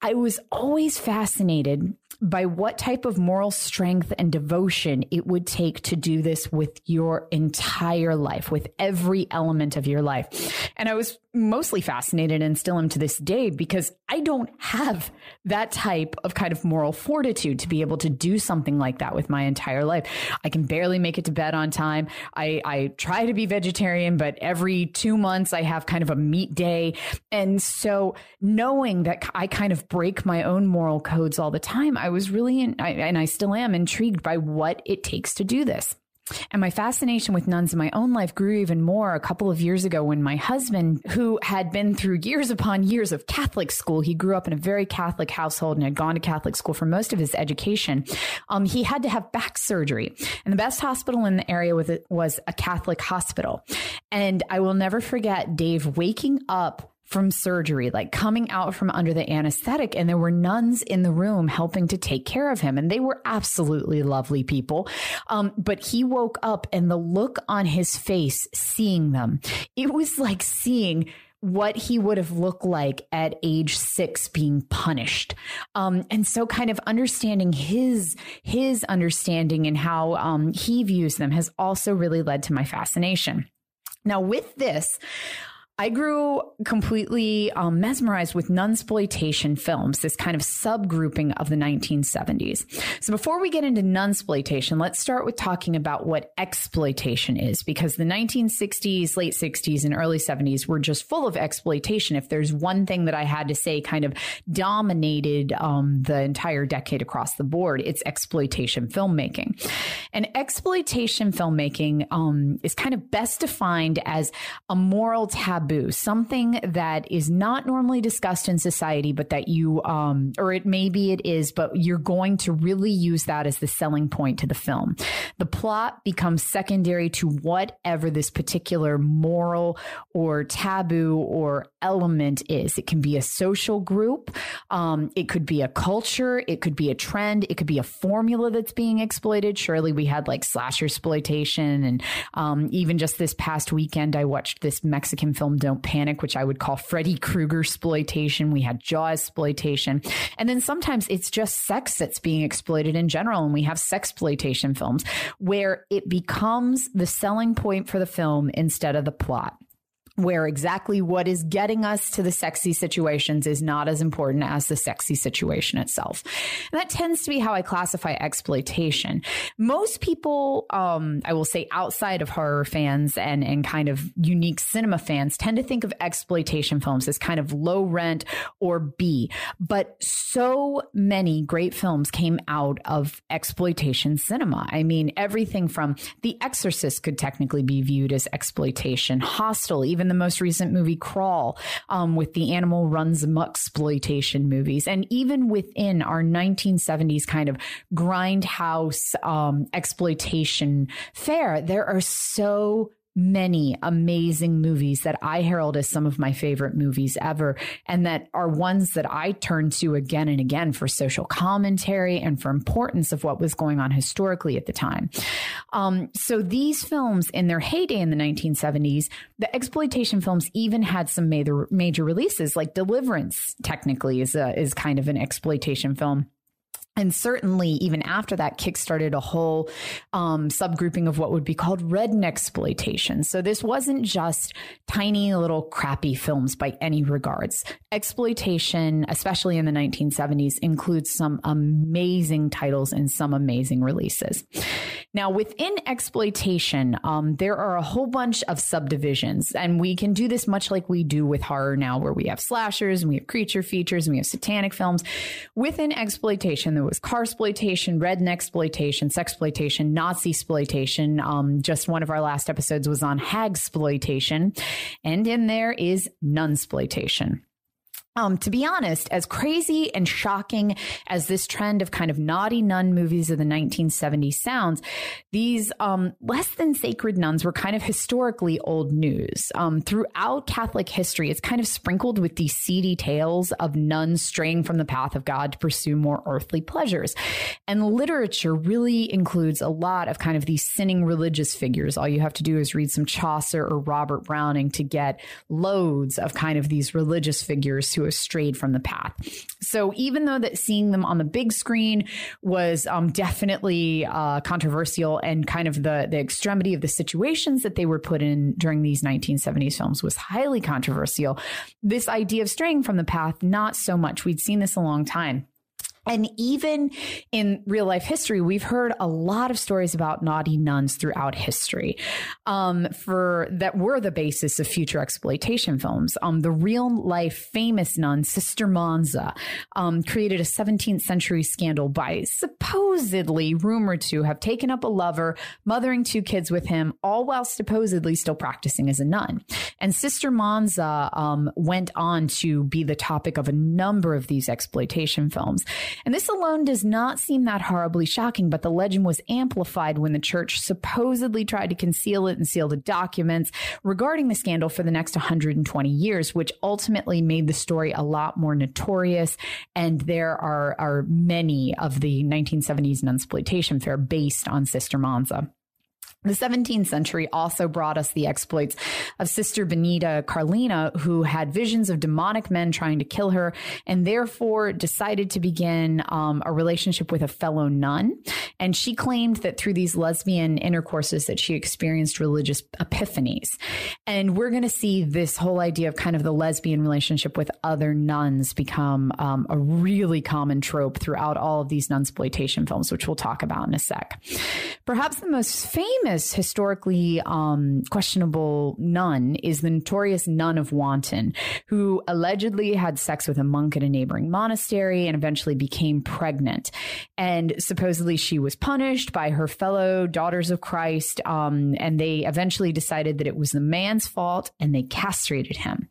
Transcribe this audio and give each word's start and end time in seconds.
I 0.00 0.14
was 0.14 0.40
always 0.50 0.96
fascinated 0.98 1.94
by 2.20 2.46
what 2.46 2.78
type 2.78 3.04
of 3.04 3.18
moral 3.18 3.50
strength 3.50 4.12
and 4.18 4.32
devotion 4.32 5.04
it 5.10 5.26
would 5.26 5.46
take 5.46 5.80
to 5.82 5.96
do 5.96 6.22
this 6.22 6.50
with 6.50 6.80
your 6.86 7.28
entire 7.30 8.14
life, 8.14 8.50
with 8.50 8.68
every 8.78 9.26
element 9.30 9.76
of 9.76 9.86
your 9.86 10.02
life. 10.02 10.70
And 10.76 10.88
I 10.88 10.94
was 10.94 11.18
mostly 11.36 11.80
fascinated 11.80 12.42
and 12.42 12.58
still 12.58 12.78
am 12.78 12.88
to 12.88 12.98
this 12.98 13.18
day 13.18 13.50
because 13.50 13.92
I 14.08 14.20
don't 14.20 14.48
have 14.58 15.10
that 15.44 15.70
type 15.70 16.16
of 16.24 16.34
kind 16.34 16.52
of 16.52 16.64
moral 16.64 16.92
fortitude 16.92 17.60
to 17.60 17.68
be 17.68 17.82
able 17.82 17.98
to 17.98 18.08
do 18.08 18.38
something 18.38 18.78
like 18.78 18.98
that 18.98 19.14
with 19.14 19.28
my 19.28 19.42
entire 19.42 19.84
life. 19.84 20.06
I 20.42 20.48
can 20.48 20.64
barely 20.64 20.98
make 20.98 21.18
it 21.18 21.26
to 21.26 21.32
bed 21.32 21.54
on 21.54 21.70
time. 21.70 22.08
I, 22.34 22.62
I 22.64 22.86
try 22.96 23.26
to 23.26 23.34
be 23.34 23.46
vegetarian, 23.46 24.16
but 24.16 24.38
every 24.40 24.86
two 24.86 25.16
months 25.16 25.52
I 25.52 25.62
have 25.62 25.86
kind 25.86 26.02
of 26.02 26.10
a 26.10 26.16
meat 26.16 26.54
day. 26.54 26.94
And 27.30 27.60
so 27.60 28.14
knowing 28.40 29.04
that 29.04 29.28
I 29.34 29.46
kind 29.46 29.72
of 29.72 29.88
break 29.88 30.24
my 30.24 30.42
own 30.44 30.66
moral 30.66 31.00
codes 31.00 31.38
all 31.38 31.50
the 31.50 31.58
time, 31.58 31.98
I 31.98 32.05
was 32.08 32.30
really, 32.30 32.60
in, 32.60 32.76
I, 32.78 32.90
and 32.90 33.18
I 33.18 33.24
still 33.24 33.54
am 33.54 33.74
intrigued 33.74 34.22
by 34.22 34.36
what 34.36 34.82
it 34.84 35.02
takes 35.02 35.34
to 35.34 35.44
do 35.44 35.64
this. 35.64 35.94
And 36.50 36.60
my 36.60 36.70
fascination 36.70 37.34
with 37.34 37.46
nuns 37.46 37.72
in 37.72 37.78
my 37.78 37.90
own 37.92 38.12
life 38.12 38.34
grew 38.34 38.56
even 38.58 38.82
more 38.82 39.14
a 39.14 39.20
couple 39.20 39.48
of 39.48 39.60
years 39.60 39.84
ago 39.84 40.02
when 40.02 40.22
my 40.22 40.34
husband, 40.34 41.00
who 41.10 41.38
had 41.40 41.70
been 41.70 41.94
through 41.94 42.18
years 42.22 42.50
upon 42.50 42.82
years 42.82 43.12
of 43.12 43.26
Catholic 43.28 43.70
school, 43.70 44.00
he 44.00 44.12
grew 44.12 44.36
up 44.36 44.48
in 44.48 44.52
a 44.52 44.56
very 44.56 44.86
Catholic 44.86 45.30
household 45.30 45.76
and 45.76 45.84
had 45.84 45.94
gone 45.94 46.14
to 46.14 46.20
Catholic 46.20 46.56
school 46.56 46.74
for 46.74 46.84
most 46.84 47.12
of 47.12 47.18
his 47.18 47.34
education. 47.36 48.04
Um, 48.48 48.64
he 48.64 48.82
had 48.82 49.04
to 49.04 49.08
have 49.08 49.30
back 49.30 49.56
surgery, 49.56 50.16
and 50.44 50.52
the 50.52 50.56
best 50.56 50.80
hospital 50.80 51.26
in 51.26 51.36
the 51.36 51.48
area 51.48 51.76
was 52.10 52.40
a 52.46 52.52
Catholic 52.52 53.00
hospital. 53.00 53.64
And 54.10 54.42
I 54.50 54.60
will 54.60 54.74
never 54.74 55.00
forget 55.00 55.54
Dave 55.54 55.96
waking 55.96 56.40
up 56.48 56.95
from 57.06 57.30
surgery, 57.30 57.90
like 57.90 58.12
coming 58.12 58.50
out 58.50 58.74
from 58.74 58.90
under 58.90 59.14
the 59.14 59.28
anesthetic. 59.30 59.96
And 59.96 60.08
there 60.08 60.18
were 60.18 60.30
nuns 60.30 60.82
in 60.82 61.02
the 61.02 61.12
room 61.12 61.48
helping 61.48 61.88
to 61.88 61.96
take 61.96 62.26
care 62.26 62.50
of 62.50 62.60
him. 62.60 62.76
And 62.76 62.90
they 62.90 63.00
were 63.00 63.22
absolutely 63.24 64.02
lovely 64.02 64.42
people. 64.42 64.88
Um, 65.28 65.52
but 65.56 65.84
he 65.84 66.04
woke 66.04 66.38
up 66.42 66.66
and 66.72 66.90
the 66.90 66.96
look 66.96 67.38
on 67.48 67.64
his 67.64 67.96
face 67.96 68.46
seeing 68.52 69.12
them, 69.12 69.40
it 69.76 69.92
was 69.92 70.18
like 70.18 70.42
seeing 70.42 71.06
what 71.40 71.76
he 71.76 71.98
would 71.98 72.16
have 72.16 72.32
looked 72.32 72.64
like 72.64 73.06
at 73.12 73.36
age 73.42 73.76
six 73.76 74.26
being 74.26 74.62
punished 74.62 75.34
um, 75.74 76.04
and 76.10 76.26
so 76.26 76.46
kind 76.46 76.70
of 76.70 76.80
understanding 76.86 77.52
his 77.52 78.16
his 78.42 78.82
understanding 78.84 79.66
and 79.66 79.76
how 79.76 80.14
um, 80.16 80.52
he 80.52 80.82
views 80.82 81.16
them 81.16 81.30
has 81.30 81.50
also 81.58 81.92
really 81.92 82.22
led 82.22 82.42
to 82.42 82.54
my 82.54 82.64
fascination 82.64 83.46
now 84.04 84.18
with 84.18 84.56
this 84.56 84.98
I 85.78 85.90
grew 85.90 86.40
completely 86.64 87.52
um, 87.52 87.80
mesmerized 87.80 88.34
with 88.34 88.48
nunsploitation 88.48 89.58
films, 89.60 89.98
this 89.98 90.16
kind 90.16 90.34
of 90.34 90.40
subgrouping 90.40 91.34
of 91.36 91.50
the 91.50 91.56
1970s. 91.56 92.64
So 93.04 93.12
before 93.12 93.42
we 93.42 93.50
get 93.50 93.62
into 93.62 93.82
nunsploitation, 93.82 94.80
let's 94.80 94.98
start 94.98 95.26
with 95.26 95.36
talking 95.36 95.76
about 95.76 96.06
what 96.06 96.32
exploitation 96.38 97.36
is, 97.36 97.62
because 97.62 97.96
the 97.96 98.04
1960s, 98.04 99.18
late 99.18 99.34
60s, 99.34 99.84
and 99.84 99.94
early 99.94 100.16
70s 100.16 100.66
were 100.66 100.78
just 100.78 101.06
full 101.10 101.26
of 101.26 101.36
exploitation. 101.36 102.16
If 102.16 102.30
there's 102.30 102.54
one 102.54 102.86
thing 102.86 103.04
that 103.04 103.14
I 103.14 103.24
had 103.24 103.48
to 103.48 103.54
say 103.54 103.82
kind 103.82 104.06
of 104.06 104.14
dominated 104.50 105.52
um, 105.52 106.02
the 106.04 106.22
entire 106.22 106.64
decade 106.64 107.02
across 107.02 107.34
the 107.34 107.44
board, 107.44 107.82
it's 107.84 108.02
exploitation 108.06 108.86
filmmaking. 108.86 109.62
And 110.14 110.26
exploitation 110.34 111.32
filmmaking 111.32 112.06
um, 112.10 112.60
is 112.62 112.74
kind 112.74 112.94
of 112.94 113.10
best 113.10 113.40
defined 113.40 113.98
as 114.06 114.32
a 114.70 114.74
moral 114.74 115.26
taboo 115.26 115.65
taboo, 115.66 115.90
something 115.90 116.60
that 116.62 117.10
is 117.10 117.30
not 117.30 117.66
normally 117.66 118.00
discussed 118.00 118.48
in 118.48 118.58
society, 118.58 119.12
but 119.12 119.30
that 119.30 119.48
you, 119.48 119.82
um, 119.84 120.32
or 120.38 120.52
it 120.52 120.66
maybe 120.66 121.12
it 121.12 121.24
is, 121.24 121.52
but 121.52 121.70
you're 121.74 121.98
going 121.98 122.36
to 122.36 122.52
really 122.52 122.90
use 122.90 123.24
that 123.24 123.46
as 123.46 123.58
the 123.58 123.66
selling 123.66 124.08
point 124.08 124.38
to 124.38 124.46
the 124.46 124.54
film. 124.54 124.96
The 125.38 125.46
plot 125.46 126.04
becomes 126.04 126.42
secondary 126.42 127.10
to 127.10 127.28
whatever 127.28 128.10
this 128.10 128.30
particular 128.30 128.98
moral 128.98 129.78
or 130.14 130.44
taboo 130.44 131.16
or 131.16 131.66
element 131.82 132.42
is. 132.48 132.78
It 132.78 132.86
can 132.86 133.00
be 133.00 133.16
a 133.16 133.22
social 133.22 133.80
group, 133.80 134.36
um, 134.70 135.10
it 135.16 135.28
could 135.28 135.46
be 135.46 135.62
a 135.62 135.68
culture, 135.68 136.42
it 136.46 136.60
could 136.60 136.76
be 136.76 136.90
a 136.90 136.94
trend, 136.94 137.46
it 137.48 137.56
could 137.56 137.66
be 137.66 137.78
a 137.78 137.82
formula 137.82 138.50
that's 138.50 138.72
being 138.72 138.98
exploited. 138.98 139.58
Surely 139.58 139.92
we 139.92 140.06
had 140.06 140.28
like 140.28 140.44
slasher 140.44 140.86
exploitation, 140.86 141.84
and 141.84 142.02
um, 142.34 142.68
even 142.70 142.98
just 142.98 143.18
this 143.18 143.34
past 143.38 143.72
weekend, 143.72 144.16
I 144.16 144.24
watched 144.24 144.60
this 144.60 144.82
Mexican 144.84 145.34
film 145.34 145.55
don't 145.58 145.82
Panic, 145.82 146.22
which 146.22 146.36
I 146.36 146.44
would 146.44 146.58
call 146.58 146.76
Freddy 146.76 147.18
Krueger 147.18 147.60
exploitation. 147.60 148.50
We 148.50 148.62
had 148.62 148.80
Jaw 148.80 149.08
exploitation. 149.08 150.02
And 150.38 150.48
then 150.48 150.60
sometimes 150.60 151.06
it's 151.08 151.30
just 151.30 151.66
sex 151.66 151.98
that's 151.98 152.18
being 152.18 152.42
exploited 152.42 152.96
in 152.96 153.08
general. 153.08 153.44
And 153.44 153.52
we 153.52 153.62
have 153.62 153.78
sex 153.78 154.06
exploitation 154.06 154.74
films 154.74 155.04
where 155.38 155.84
it 155.90 156.08
becomes 156.08 156.88
the 156.94 157.06
selling 157.06 157.56
point 157.56 157.88
for 157.88 157.98
the 157.98 158.06
film 158.06 158.50
instead 158.54 158.94
of 158.94 159.04
the 159.04 159.10
plot 159.10 159.56
where 160.16 160.46
exactly 160.46 161.00
what 161.00 161.28
is 161.28 161.42
getting 161.42 161.84
us 161.84 162.10
to 162.10 162.22
the 162.22 162.32
sexy 162.32 162.72
situations 162.72 163.46
is 163.46 163.62
not 163.62 163.88
as 163.88 164.00
important 164.00 164.44
as 164.44 164.66
the 164.66 164.76
sexy 164.76 165.14
situation 165.14 165.78
itself. 165.78 166.22
And 166.72 166.80
that 166.80 166.88
tends 166.88 167.22
to 167.24 167.30
be 167.30 167.38
how 167.38 167.52
I 167.52 167.62
classify 167.62 168.16
exploitation. 168.18 169.22
Most 169.58 170.00
people, 170.00 170.66
um, 170.70 171.20
I 171.24 171.34
will 171.34 171.44
say 171.44 171.68
outside 171.70 172.22
of 172.22 172.28
horror 172.28 172.64
fans 172.64 173.18
and, 173.18 173.44
and 173.44 173.64
kind 173.64 173.88
of 173.88 174.10
unique 174.16 174.60
cinema 174.60 174.98
fans 174.98 175.36
tend 175.36 175.58
to 175.58 175.62
think 175.62 175.84
of 175.84 175.92
exploitation 176.00 176.80
films 176.80 177.08
as 177.08 177.18
kind 177.18 177.38
of 177.38 177.52
low 177.52 177.82
rent 177.82 178.24
or 178.58 178.80
B, 178.80 179.30
but 179.60 179.96
so 180.02 180.82
many 180.94 181.42
great 181.42 181.74
films 181.74 182.10
came 182.10 182.40
out 182.48 182.78
of 182.84 183.22
exploitation 183.28 184.16
cinema. 184.16 184.66
I 184.70 184.82
mean, 184.82 185.12
everything 185.16 185.68
from 185.68 185.96
The 186.22 186.40
Exorcist 186.40 187.02
could 187.02 187.18
technically 187.18 187.62
be 187.62 187.82
viewed 187.82 188.12
as 188.12 188.26
exploitation, 188.32 189.20
Hostel, 189.20 189.84
even 189.84 190.05
the 190.08 190.14
most 190.14 190.40
recent 190.40 190.72
movie 190.72 190.96
Crawl, 190.96 191.58
um, 191.88 192.16
with 192.16 192.34
the 192.34 192.54
animal 192.54 192.86
runs 192.86 193.22
amok 193.22 193.56
exploitation 193.56 194.48
movies, 194.48 194.86
and 194.86 195.06
even 195.10 195.48
within 195.48 196.02
our 196.02 196.22
1970s 196.22 197.26
kind 197.26 197.48
of 197.48 197.56
grindhouse 197.94 199.14
um, 199.24 199.66
exploitation 199.72 200.88
fare, 201.14 201.60
there 201.60 201.84
are 201.84 202.00
so 202.00 202.90
many 203.16 203.76
amazing 203.82 204.60
movies 204.60 205.00
that 205.00 205.18
I 205.22 205.40
herald 205.40 205.76
as 205.76 205.88
some 205.88 206.06
of 206.06 206.18
my 206.18 206.32
favorite 206.32 206.76
movies 206.76 207.16
ever, 207.20 207.56
and 207.86 208.06
that 208.06 208.28
are 208.34 208.48
ones 208.48 208.92
that 208.92 209.10
I 209.10 209.32
turn 209.32 209.70
to 209.70 209.94
again 209.94 210.28
and 210.28 210.38
again 210.38 210.72
for 210.72 210.86
social 210.86 211.24
commentary 211.24 212.20
and 212.20 212.40
for 212.40 212.50
importance 212.50 213.10
of 213.10 213.24
what 213.24 213.40
was 213.40 213.54
going 213.54 213.80
on 213.80 213.90
historically 213.90 214.56
at 214.56 214.66
the 214.66 214.72
time. 214.72 215.10
Um, 215.72 216.10
so 216.14 216.42
these 216.42 216.84
films, 216.84 217.30
in 217.30 217.48
their 217.48 217.60
heyday 217.60 218.00
in 218.00 218.10
the 218.10 218.16
1970s, 218.16 219.06
the 219.38 219.54
exploitation 219.56 220.20
films 220.20 220.50
even 220.52 220.82
had 220.82 221.08
some 221.08 221.28
major 221.28 221.66
major 221.70 222.04
releases, 222.04 222.54
like 222.54 222.74
Deliverance. 222.74 223.56
Technically, 223.62 224.20
is 224.20 224.34
a, 224.34 224.58
is 224.58 224.74
kind 224.74 224.98
of 224.98 225.08
an 225.08 225.16
exploitation 225.16 225.94
film 225.94 226.26
and 226.96 227.14
certainly 227.14 227.70
even 227.70 228.02
after 228.02 228.36
that 228.36 228.58
kickstarted 228.58 229.12
a 229.12 229.20
whole 229.20 229.68
um, 230.12 230.48
subgrouping 230.48 231.08
of 231.08 231.18
what 231.18 231.32
would 231.32 231.44
be 231.44 231.54
called 231.54 231.82
redneck 231.90 232.36
exploitation. 232.36 233.24
So 233.24 233.40
this 233.40 233.64
wasn't 233.64 234.02
just 234.02 234.52
tiny 234.86 235.34
little 235.34 235.62
crappy 235.62 236.14
films 236.14 236.54
by 236.54 236.76
any 236.82 237.02
regards. 237.02 237.64
Exploitation 237.90 239.06
especially 239.08 239.56
in 239.56 239.64
the 239.64 239.72
1970s 239.72 240.58
includes 240.60 241.10
some 241.10 241.40
amazing 241.44 242.50
titles 242.50 242.92
and 242.92 243.10
some 243.10 243.32
amazing 243.32 243.80
releases 243.80 244.44
now 245.16 245.30
within 245.30 245.74
exploitation 245.86 246.96
um, 247.04 247.36
there 247.36 247.56
are 247.56 247.76
a 247.76 247.82
whole 247.82 248.06
bunch 248.06 248.42
of 248.44 248.60
subdivisions 248.60 249.52
and 249.52 249.80
we 249.80 249.96
can 249.96 250.12
do 250.12 250.28
this 250.28 250.46
much 250.46 250.70
like 250.70 250.88
we 250.88 251.02
do 251.02 251.26
with 251.26 251.42
horror 251.42 251.76
now 251.76 251.98
where 251.98 252.12
we 252.12 252.24
have 252.24 252.40
slashers 252.40 253.02
and 253.02 253.08
we 253.08 253.16
have 253.16 253.26
creature 253.26 253.62
features 253.62 254.06
and 254.06 254.14
we 254.14 254.18
have 254.18 254.26
satanic 254.26 254.72
films 254.72 255.02
within 255.54 255.92
exploitation 255.92 256.74
there 256.74 256.84
was 256.84 256.98
car 256.98 257.22
exploitation, 257.22 258.00
redneck 258.00 258.36
exploitation, 258.36 259.10
sex 259.10 259.32
exploitation, 259.36 259.92
Nazi 259.92 260.30
exploitation. 260.30 261.20
Um, 261.20 261.62
just 261.62 261.88
one 261.88 262.02
of 262.02 262.10
our 262.10 262.20
last 262.20 262.48
episodes 262.48 262.88
was 262.88 263.02
on 263.02 263.18
hag 263.18 263.52
exploitation, 263.52 264.52
and 265.04 265.26
in 265.26 265.46
there 265.46 265.72
is 265.72 266.08
nun 266.22 266.52
exploitation. 266.52 267.42
Um, 268.16 268.38
to 268.38 268.50
be 268.50 268.64
honest, 268.64 269.08
as 269.10 269.26
crazy 269.26 269.94
and 269.94 270.08
shocking 270.08 270.76
as 271.06 271.26
this 271.26 271.46
trend 271.46 271.82
of 271.82 271.90
kind 271.90 272.10
of 272.10 272.18
naughty 272.18 272.62
nun 272.62 272.94
movies 272.94 273.30
of 273.30 273.36
the 273.36 273.44
1970s 273.44 274.34
sounds, 274.34 274.80
these 275.32 275.70
um, 275.80 276.14
less 276.22 276.48
than 276.54 276.74
sacred 276.74 277.18
nuns 277.18 277.44
were 277.44 277.52
kind 277.52 277.76
of 277.76 277.82
historically 277.82 278.58
old 278.60 278.90
news. 278.90 279.52
Um, 279.54 279.82
throughout 279.82 280.46
Catholic 280.46 280.88
history, 280.88 281.30
it's 281.30 281.40
kind 281.40 281.60
of 281.60 281.66
sprinkled 281.66 282.18
with 282.18 282.36
these 282.36 282.56
seedy 282.56 282.96
tales 282.96 283.52
of 283.52 283.76
nuns 283.76 284.22
straying 284.22 284.62
from 284.62 284.78
the 284.78 284.86
path 284.86 285.14
of 285.14 285.26
God 285.26 285.52
to 285.52 285.58
pursue 285.58 285.94
more 285.94 286.22
earthly 286.24 286.62
pleasures. 286.62 287.14
And 287.68 287.86
literature 287.86 288.54
really 288.54 289.12
includes 289.12 289.60
a 289.60 289.68
lot 289.68 290.08
of 290.08 290.18
kind 290.18 290.38
of 290.38 290.46
these 290.46 290.64
sinning 290.64 291.04
religious 291.04 291.54
figures. 291.54 291.98
All 291.98 292.08
you 292.08 292.20
have 292.20 292.32
to 292.34 292.42
do 292.42 292.56
is 292.56 292.74
read 292.74 292.90
some 292.90 293.04
Chaucer 293.04 293.62
or 293.62 293.80
Robert 293.80 294.24
Browning 294.24 294.70
to 294.70 294.82
get 294.82 295.20
loads 295.50 296.18
of 296.18 296.32
kind 296.32 296.58
of 296.58 296.70
these 296.70 296.94
religious 296.94 297.42
figures 297.42 297.92
who 297.92 298.05
strayed 298.10 298.56
from 298.56 298.72
the 298.72 298.80
path. 298.80 299.14
So 299.60 299.92
even 299.96 300.24
though 300.24 300.38
that 300.38 300.58
seeing 300.58 300.90
them 300.90 301.04
on 301.04 301.18
the 301.18 301.24
big 301.24 301.52
screen 301.52 302.08
was 302.42 302.86
um, 302.86 303.10
definitely 303.10 304.06
uh, 304.06 304.40
controversial 304.40 305.18
and 305.18 305.46
kind 305.46 305.68
of 305.68 305.82
the 305.82 306.06
the 306.10 306.18
extremity 306.18 306.74
of 306.74 306.80
the 306.80 306.88
situations 306.88 307.62
that 307.62 307.74
they 307.74 307.86
were 307.86 307.98
put 307.98 308.22
in 308.22 308.54
during 308.58 308.82
these 308.82 309.02
1970s 309.02 309.76
films 309.76 310.02
was 310.02 310.16
highly 310.16 310.60
controversial, 310.60 311.38
this 311.82 312.08
idea 312.08 312.42
of 312.42 312.50
straying 312.50 312.82
from 312.82 312.96
the 312.96 313.04
path 313.04 313.42
not 313.42 313.76
so 313.76 313.96
much. 313.96 314.24
We'd 314.24 314.40
seen 314.40 314.58
this 314.58 314.76
a 314.76 314.80
long 314.80 315.04
time. 315.04 315.46
And 316.06 316.30
even 316.36 316.90
in 317.32 317.62
real 317.66 317.84
life 317.84 318.04
history, 318.04 318.40
we've 318.40 318.62
heard 318.62 318.94
a 319.00 319.06
lot 319.06 319.50
of 319.50 319.58
stories 319.58 319.94
about 319.94 320.22
naughty 320.22 320.56
nuns 320.56 320.96
throughout 320.96 321.34
history, 321.34 321.98
um, 322.46 322.88
for 322.90 323.48
that 323.50 323.76
were 323.76 324.00
the 324.00 324.10
basis 324.10 324.60
of 324.60 324.66
future 324.66 325.00
exploitation 325.00 325.78
films. 325.78 326.16
Um, 326.22 326.40
the 326.40 326.50
real 326.50 327.04
life 327.04 327.48
famous 327.52 327.98
nun, 327.98 328.24
Sister 328.24 328.66
Monza, 328.66 329.34
um, 329.74 330.02
created 330.02 330.40
a 330.40 330.44
17th 330.44 331.02
century 331.02 331.42
scandal 331.42 331.88
by 331.88 332.22
supposedly 332.24 333.54
rumored 333.54 334.00
to 334.02 334.22
have 334.22 334.40
taken 334.40 334.70
up 334.70 334.84
a 334.84 334.88
lover, 334.88 335.36
mothering 335.64 336.04
two 336.04 336.22
kids 336.22 336.50
with 336.50 336.66
him, 336.66 336.92
all 337.02 337.24
while 337.24 337.44
supposedly 337.44 338.14
still 338.14 338.34
practicing 338.34 338.88
as 338.88 339.00
a 339.00 339.04
nun. 339.04 339.44
And 339.80 339.94
Sister 339.94 340.30
Monza 340.30 341.10
um, 341.12 341.50
went 341.56 341.90
on 341.96 342.28
to 342.28 342.64
be 342.64 342.84
the 342.84 342.96
topic 342.96 343.38
of 343.38 343.48
a 343.48 343.52
number 343.52 344.14
of 344.14 344.26
these 344.26 344.48
exploitation 344.48 345.30
films. 345.30 345.64
And 346.04 346.14
this 346.14 346.28
alone 346.28 346.64
does 346.64 346.84
not 346.84 347.18
seem 347.18 347.44
that 347.44 347.62
horribly 347.62 348.06
shocking, 348.06 348.50
but 348.50 348.62
the 348.62 348.70
legend 348.70 349.04
was 349.04 349.20
amplified 349.28 349.98
when 349.98 350.12
the 350.12 350.18
church 350.18 350.60
supposedly 350.60 351.44
tried 351.44 351.70
to 351.70 351.76
conceal 351.76 352.26
it 352.26 352.36
and 352.36 352.46
seal 352.46 352.68
the 352.68 352.76
documents 352.76 353.50
regarding 353.82 354.28
the 354.28 354.34
scandal 354.34 354.68
for 354.68 354.82
the 354.82 354.90
next 354.90 355.16
120 355.16 355.88
years, 355.88 356.34
which 356.34 356.52
ultimately 356.62 357.22
made 357.22 357.46
the 357.46 357.52
story 357.52 357.92
a 357.92 358.02
lot 358.02 358.36
more 358.36 358.54
notorious. 358.54 359.36
And 359.74 360.00
there 360.02 360.36
are, 360.36 360.76
are 360.78 361.04
many 361.08 361.76
of 361.78 362.00
the 362.00 362.24
1970s 362.24 363.02
nunsploitation 363.02 363.82
fair 363.82 363.96
based 363.96 364.48
on 364.48 364.66
Sister 364.66 364.98
Monza. 364.98 365.50
The 366.26 366.32
17th 366.32 366.88
century 366.88 367.28
also 367.32 367.68
brought 367.68 367.96
us 367.96 368.10
the 368.10 368.26
exploits 368.26 368.74
of 369.20 369.28
Sister 369.28 369.64
Benedetta 369.64 370.24
Carlini, 370.26 370.90
who 370.98 371.22
had 371.22 371.52
visions 371.52 371.88
of 371.88 372.00
demonic 372.00 372.50
men 372.50 372.72
trying 372.72 372.98
to 372.98 373.04
kill 373.04 373.30
her 373.30 373.52
and 373.86 374.04
therefore 374.04 374.72
decided 374.72 375.30
to 375.30 375.40
begin 375.40 376.02
um, 376.08 376.42
a 376.44 376.52
relationship 376.52 377.12
with 377.12 377.22
a 377.22 377.28
fellow 377.28 377.68
nun. 377.68 378.18
And 378.58 378.74
she 378.74 378.94
claimed 378.94 379.36
that 379.36 379.56
through 379.56 379.74
these 379.74 379.94
lesbian 379.94 380.58
intercourses 380.58 381.26
that 381.26 381.38
she 381.38 381.54
experienced 381.54 382.18
religious 382.18 382.62
epiphanies. 382.80 383.56
And 384.06 384.36
we're 384.36 384.50
going 384.50 384.62
to 384.62 384.68
see 384.68 385.04
this 385.04 385.36
whole 385.36 385.60
idea 385.60 385.88
of 385.88 385.94
kind 385.94 386.16
of 386.16 386.24
the 386.24 386.32
lesbian 386.32 386.82
relationship 386.82 387.36
with 387.36 387.50
other 387.62 387.94
nuns 387.94 388.52
become 388.52 389.12
um, 389.18 389.46
a 389.48 389.56
really 389.56 390.20
common 390.22 390.60
trope 390.60 390.98
throughout 390.98 391.36
all 391.36 391.60
of 391.60 391.68
these 391.68 391.86
nunsploitation 391.86 392.66
films, 392.66 392.90
which 392.90 393.06
we'll 393.06 393.14
talk 393.14 393.44
about 393.44 393.68
in 393.68 393.74
a 393.74 393.78
sec. 393.78 394.20
Perhaps 394.86 395.20
the 395.20 395.30
most 395.30 395.66
famous 395.66 396.15
famous 396.16 396.32
historically 396.32 397.20
um, 397.26 397.82
questionable 397.90 398.74
nun 398.78 399.34
is 399.36 399.60
the 399.60 399.68
notorious 399.68 400.26
Nun 400.26 400.56
of 400.56 400.72
Watton, 400.72 401.34
who 401.66 402.02
allegedly 402.08 402.74
had 402.74 402.98
sex 402.98 403.28
with 403.28 403.38
a 403.38 403.44
monk 403.44 403.76
at 403.76 403.82
a 403.82 403.88
neighboring 403.88 404.30
monastery 404.30 405.06
and 405.06 405.14
eventually 405.14 405.54
became 405.54 406.00
pregnant. 406.00 406.70
And 407.18 407.54
supposedly 407.58 408.16
she 408.16 408.38
was 408.38 408.56
punished 408.56 409.12
by 409.12 409.30
her 409.30 409.46
fellow 409.46 410.06
daughters 410.06 410.50
of 410.50 410.62
Christ, 410.62 411.20
um, 411.26 411.74
and 411.78 412.00
they 412.00 412.24
eventually 412.24 412.72
decided 412.72 413.18
that 413.18 413.26
it 413.26 413.36
was 413.36 413.50
the 413.50 413.60
man's 413.60 414.06
fault 414.06 414.50
and 414.58 414.74
they 414.74 414.84
castrated 414.84 415.58
him. 415.58 415.88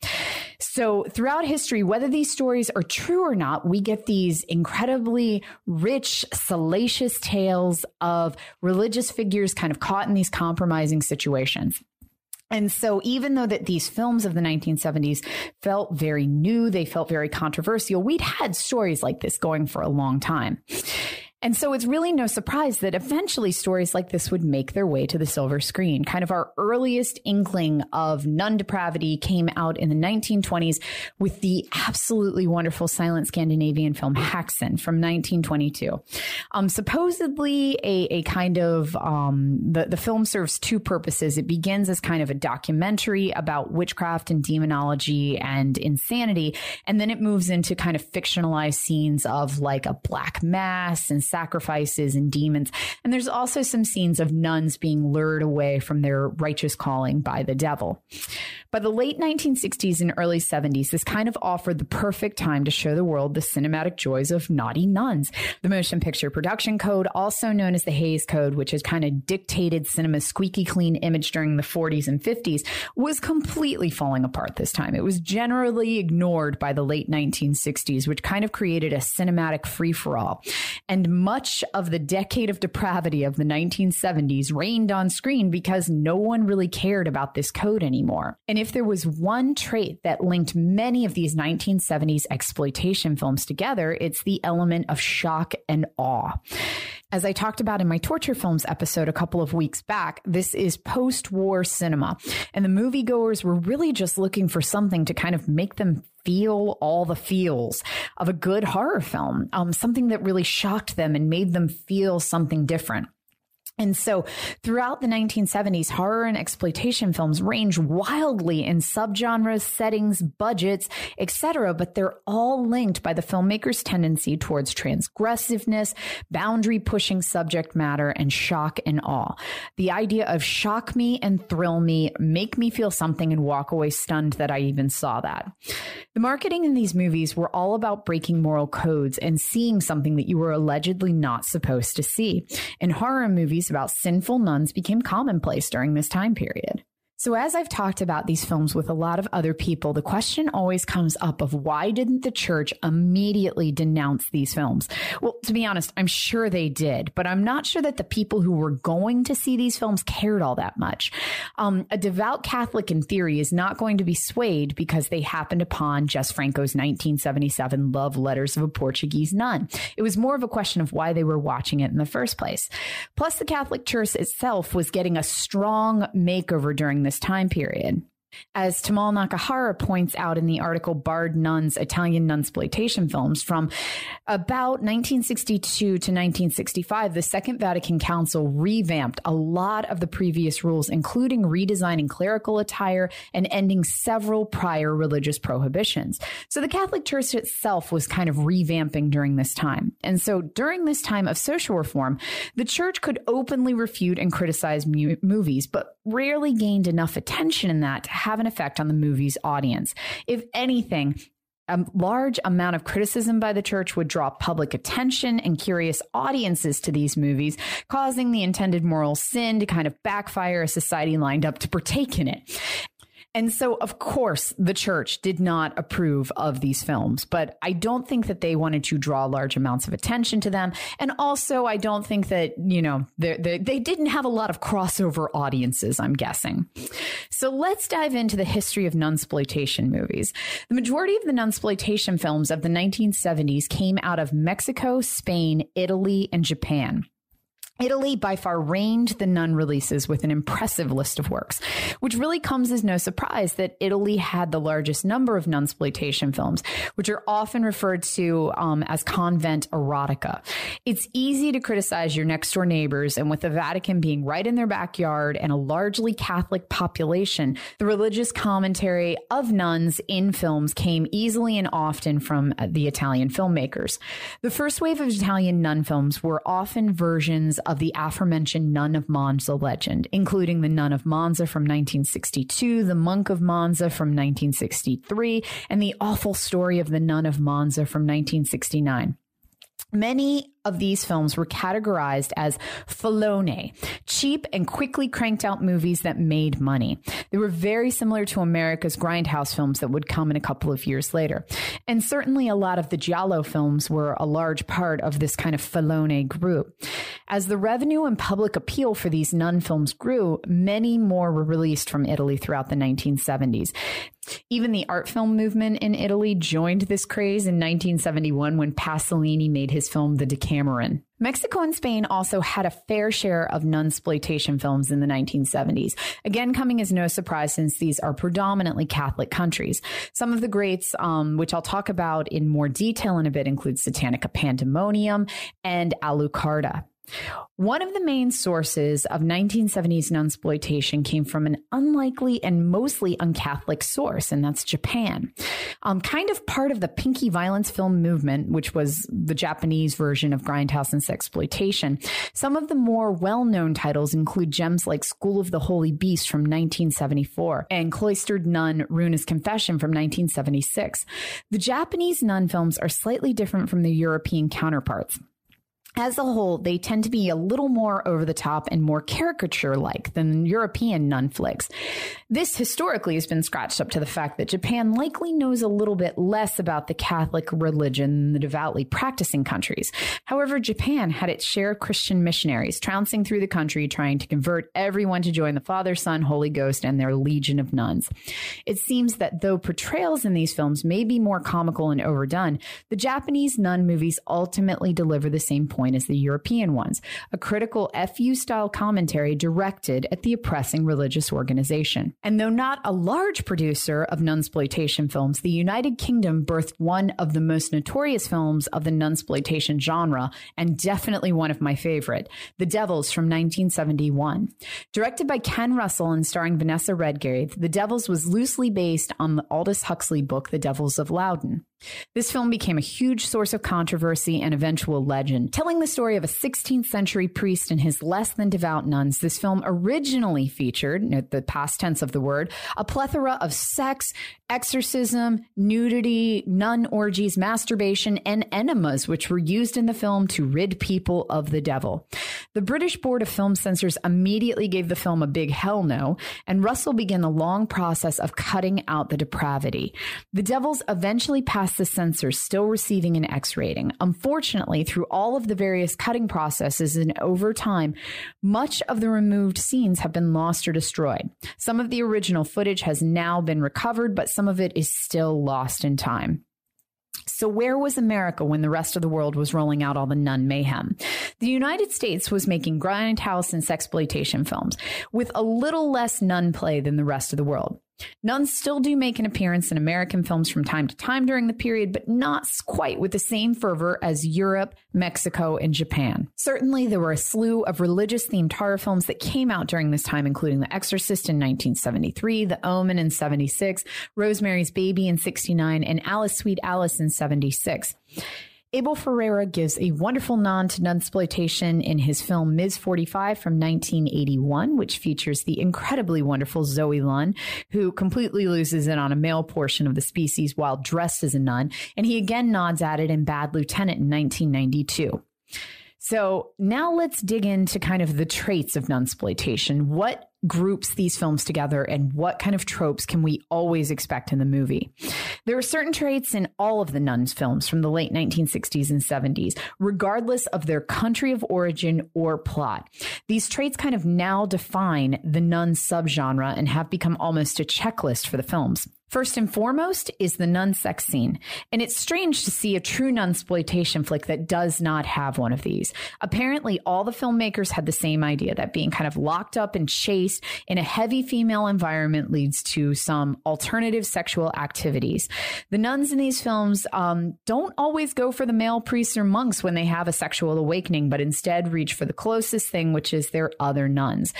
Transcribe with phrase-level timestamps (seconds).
[0.60, 6.26] So throughout history, whether these stories are true or not, we get these incredibly rich,
[6.34, 11.82] salacious tales of religious figures kind of caught in these compromising situations.
[12.52, 15.26] And so even though that these films of the 1970s
[15.62, 19.90] felt very new, they felt very controversial, we'd had stories like this going for a
[19.90, 20.60] long time.
[21.42, 25.06] And so it's really no surprise that eventually stories like this would make their way
[25.06, 26.04] to the silver screen.
[26.04, 30.82] Kind of our earliest inkling of nun depravity came out in the 1920s
[31.20, 36.02] with the absolutely wonderful silent Scandinavian film Häxan from 1922.
[36.52, 41.38] Um, supposedly a, a kind of, um, the, the film serves two purposes.
[41.38, 46.56] It begins as kind of a documentary about witchcraft and demonology and insanity.
[46.88, 51.24] And then it moves into kind of fictionalized scenes of like a black mass and
[51.26, 52.72] sacrifices and demons.
[53.04, 57.44] And there's also some scenes of nuns being lured away from their righteous calling by
[57.44, 58.04] the devil.
[58.72, 62.72] By the late 1960s and early 70s, this kind of offered the perfect time to
[62.72, 65.32] show the world the cinematic joys of naughty nuns.
[65.62, 69.26] The motion picture production code, also known as the Hays Code, which has kind of
[69.26, 74.74] dictated cinema's squeaky clean image during the 40s and 50s, was completely falling apart this
[74.74, 74.94] time.
[74.94, 79.94] It was generally ignored by the late 1960s, which kind of created a cinematic free
[79.94, 80.44] for all.
[80.90, 86.16] And much of the decade of depravity of the 1970s reigned on screen because no
[86.16, 88.38] one really cared about this code anymore.
[88.48, 93.98] And if there was one trait that linked many of these 1970s exploitation films together,
[94.00, 96.34] it's the element of shock and awe.
[97.16, 100.54] As I talked about in my torture films episode a couple of weeks back, this
[100.54, 102.18] is post war cinema.
[102.54, 106.78] And the moviegoers were really just looking for something to kind of make them feel
[106.82, 107.86] all the feels
[108.18, 112.20] of a good horror film, um, something that really shocked them and made them feel
[112.20, 113.08] something different.
[113.78, 114.24] And so
[114.64, 120.88] throughout the 1970s, horror and exploitation films range wildly in subgenres, settings, budgets,
[121.20, 125.94] etc., but they're all linked by the filmmaker's tendency towards transgressiveness,
[126.32, 129.36] boundary pushing subject matter, and shock and awe.
[129.76, 133.90] The idea of shock me and thrill me, make me feel something and walk away
[133.90, 135.52] stunned that I even saw that.
[136.14, 140.30] The marketing in these movies were all about breaking moral codes and seeing something that
[140.30, 142.48] you were allegedly not supposed to see.
[142.80, 146.84] In horror movies, about sinful nuns became commonplace during this time period.
[147.18, 150.50] So, as I've talked about these films with a lot of other people, the question
[150.50, 154.90] always comes up of why didn't the church immediately denounce these films?
[155.22, 158.42] Well, to be honest, I'm sure they did, but I'm not sure that the people
[158.42, 161.14] who were going to see these films cared all that much.
[161.58, 165.62] Um, a devout Catholic, in theory, is not going to be swayed because they happened
[165.62, 169.70] upon Jess Franco's 1977 Love Letters of a Portuguese Nun.
[169.96, 172.38] It was more of a question of why they were watching it in the first
[172.38, 172.70] place.
[173.16, 178.02] Plus, the Catholic Church itself was getting a strong makeover during this time period.
[178.54, 183.70] As Tamao Nakahara points out in the article Barred Nuns, Italian Nunsploitation Films, from
[184.28, 190.90] about 1962 to 1965, the Second Vatican Council revamped a lot of the previous rules,
[190.90, 196.20] including redesigning clerical attire and ending several prior religious prohibitions.
[196.50, 199.94] So the Catholic Church itself was kind of revamping during this time.
[200.04, 202.20] And so during this time of social reform,
[202.56, 207.80] the church could openly refute and criticize mu- movies, but rarely gained enough attention in
[207.82, 209.94] that to have an effect on the movie's audience.
[210.26, 211.22] If anything,
[211.68, 216.82] a large amount of criticism by the church would draw public attention and curious audiences
[216.82, 217.56] to these movies,
[217.88, 222.18] causing the intended moral sin to kind of backfire a society lined up to partake
[222.18, 222.60] in it.
[223.36, 228.08] And so, of course, the church did not approve of these films, but I don't
[228.08, 230.72] think that they wanted to draw large amounts of attention to them.
[231.00, 234.62] And also, I don't think that, you know, they they didn't have a lot of
[234.62, 236.66] crossover audiences, I'm guessing.
[237.30, 240.32] So let's dive into the history of nunsploitation movies.
[240.70, 246.30] The majority of the nunsploitation films of the 1970s came out of Mexico, Spain, Italy,
[246.32, 247.06] and Japan.
[247.78, 251.60] Italy by far reigned the nun releases with an impressive list of works,
[252.00, 256.64] which really comes as no surprise that Italy had the largest number of nunsploitation films,
[256.96, 260.42] which are often referred to um, as convent erotica.
[260.86, 264.56] It's easy to criticize your next door neighbors, and with the Vatican being right in
[264.56, 271.08] their backyard and a largely Catholic population, the religious commentary of nuns in films came
[271.12, 274.00] easily and often from the Italian filmmakers.
[274.44, 279.10] The first wave of Italian nun films were often versions of the aforementioned Nun of
[279.10, 285.44] Monza legend, including the Nun of Monza from 1962, the Monk of Monza from 1963,
[285.70, 289.18] and the awful story of the Nun of Monza from 1969.
[289.96, 293.72] Many of these films were categorized as filone,
[294.08, 297.00] cheap and quickly cranked out movies that made money.
[297.30, 300.86] They were very similar to America's grindhouse films that would come in a couple of
[300.86, 301.46] years later.
[301.88, 305.54] And certainly a lot of the Giallo films were a large part of this kind
[305.54, 306.76] of filone group.
[307.28, 311.90] As the revenue and public appeal for these nun films grew, many more were released
[311.90, 313.72] from Italy throughout the 1970s.
[314.50, 319.72] Even the art film movement in Italy joined this craze in 1971 when Pasolini made
[319.72, 324.92] his film The Decameron Mexico and Spain also had a fair share of nunsploitation films
[324.92, 325.96] in the 1970s.
[326.26, 329.82] Again, coming as no surprise since these are predominantly Catholic countries.
[330.14, 333.48] Some of the greats, um, which I'll talk about in more detail in a bit,
[333.48, 335.28] include Satanico Pandemonium
[335.64, 336.84] and Alucarda.
[337.58, 343.82] One of the main sources of 1970s nunsploitation came from an unlikely and mostly uncatholic
[343.82, 345.34] source, and that's Japan.
[345.84, 350.34] Um, kind of part of the pinky violence film movement, which was the Japanese version
[350.34, 352.06] of grindhouse and sexploitation.
[352.34, 356.42] Some of the more well-known titles include gems like School of the Holy Beast from
[356.42, 361.06] 1974 and Cloistered Nun Runa's Confession from 1976.
[361.52, 365.20] The Japanese nun films are slightly different from their European counterparts
[365.98, 369.02] as a whole, they tend to be a little more over the top and more
[369.02, 371.70] caricature like than European nun flicks.
[372.30, 375.96] This historically has been scratched up to the fact that Japan likely knows a little
[375.96, 379.92] bit less about the Catholic religion than the devoutly practicing countries.
[380.26, 384.72] However, Japan had its share of Christian missionaries trouncing through the country trying to convert
[384.76, 388.10] everyone to join the Father, Son, Holy Ghost, and their legion of nuns.
[388.66, 392.96] It seems that though portrayals in these films may be more comical and overdone, the
[392.96, 397.00] Japanese nun movies ultimately deliver the same point point as the European ones,
[397.32, 402.16] a critical FU style commentary directed at the oppressing religious organization.
[402.24, 407.34] And though not a large producer of nunsploitation films, the United Kingdom birthed one of
[407.34, 412.66] the most notorious films of the nunsploitation genre, and definitely one of my favorite, The
[412.66, 414.50] Devils from 1971.
[414.92, 419.46] Directed by Ken Russell and starring Vanessa Redgrave, The Devils was loosely based on the
[419.52, 421.62] Aldous Huxley book, The Devils of Loudun.
[422.14, 425.52] This film became a huge source of controversy and eventual legend.
[425.76, 429.38] Telling the story of a 16th century priest and his less than devout nuns, this
[429.38, 434.14] film originally featured, note the past tense of the word, a plethora of sex,
[434.50, 440.80] exorcism, nudity, nun orgies, masturbation, and enemas, which were used in the film to rid
[440.80, 442.08] people of the devil.
[442.54, 446.16] The British Board of Film Censors immediately gave the film a big hell no,
[446.48, 449.94] and Russell began the long process of cutting out the depravity.
[450.32, 453.92] The Devils eventually passed the censors, still receiving an X rating.
[454.00, 457.96] Unfortunately, through all of the various cutting processes and over time,
[458.44, 461.28] much of the removed scenes have been lost or destroyed.
[461.58, 465.44] Some of the original footage has now been recovered, but some of it is still
[465.44, 466.44] lost in time.
[467.26, 470.14] So, where was America when the rest of the world was rolling out all the
[470.14, 470.96] nun mayhem?
[471.40, 474.78] The United States was making grindhouse and sexploitation films
[475.12, 477.80] with a little less nun play than the rest of the world.
[478.24, 481.54] Nuns still do make an appearance in American films from time to time during the
[481.54, 486.28] period, but not quite with the same fervor as Europe, Mexico, and Japan.
[486.36, 490.04] Certainly, there were a slew of religious themed horror films that came out during this
[490.04, 493.84] time, including The Exorcist in 1973, The Omen in 76,
[494.16, 497.96] Rosemary's Baby in 69, and Alice Sweet Alice in 76.
[498.76, 502.76] Abel Ferrara gives a wonderful nod to nunsploitation in his film Ms.
[502.76, 507.38] 45 from 1981, which features the incredibly wonderful Zoe Lund,
[507.72, 511.40] who completely loses it on a male portion of the species while dressed as a
[511.40, 511.72] nun.
[511.96, 515.22] And he again nods at it in Bad Lieutenant in 1992.
[516.08, 519.88] So now let's dig into kind of the traits of nunsploitation.
[519.88, 524.38] What groups these films together and what kind of tropes can we always expect in
[524.38, 524.92] the movie.
[525.46, 529.02] There are certain traits in all of the nuns films from the late 1960s and
[529.02, 532.88] 70s, regardless of their country of origin or plot.
[533.28, 538.28] These traits kind of now define the nun subgenre and have become almost a checklist
[538.28, 538.88] for the films.
[539.10, 541.40] First and foremost is the nun sex scene.
[541.72, 545.62] And it's strange to see a true nunsploitation flick that does not have one of
[545.62, 545.94] these.
[546.22, 549.88] Apparently, all the filmmakers had the same idea that being kind of locked up and
[549.88, 555.30] chaste in a heavy female environment leads to some alternative sexual activities.
[555.70, 559.64] The nuns in these films um, don't always go for the male priests or monks
[559.64, 563.30] when they have a sexual awakening, but instead reach for the closest thing, which is
[563.30, 564.34] their other nuns.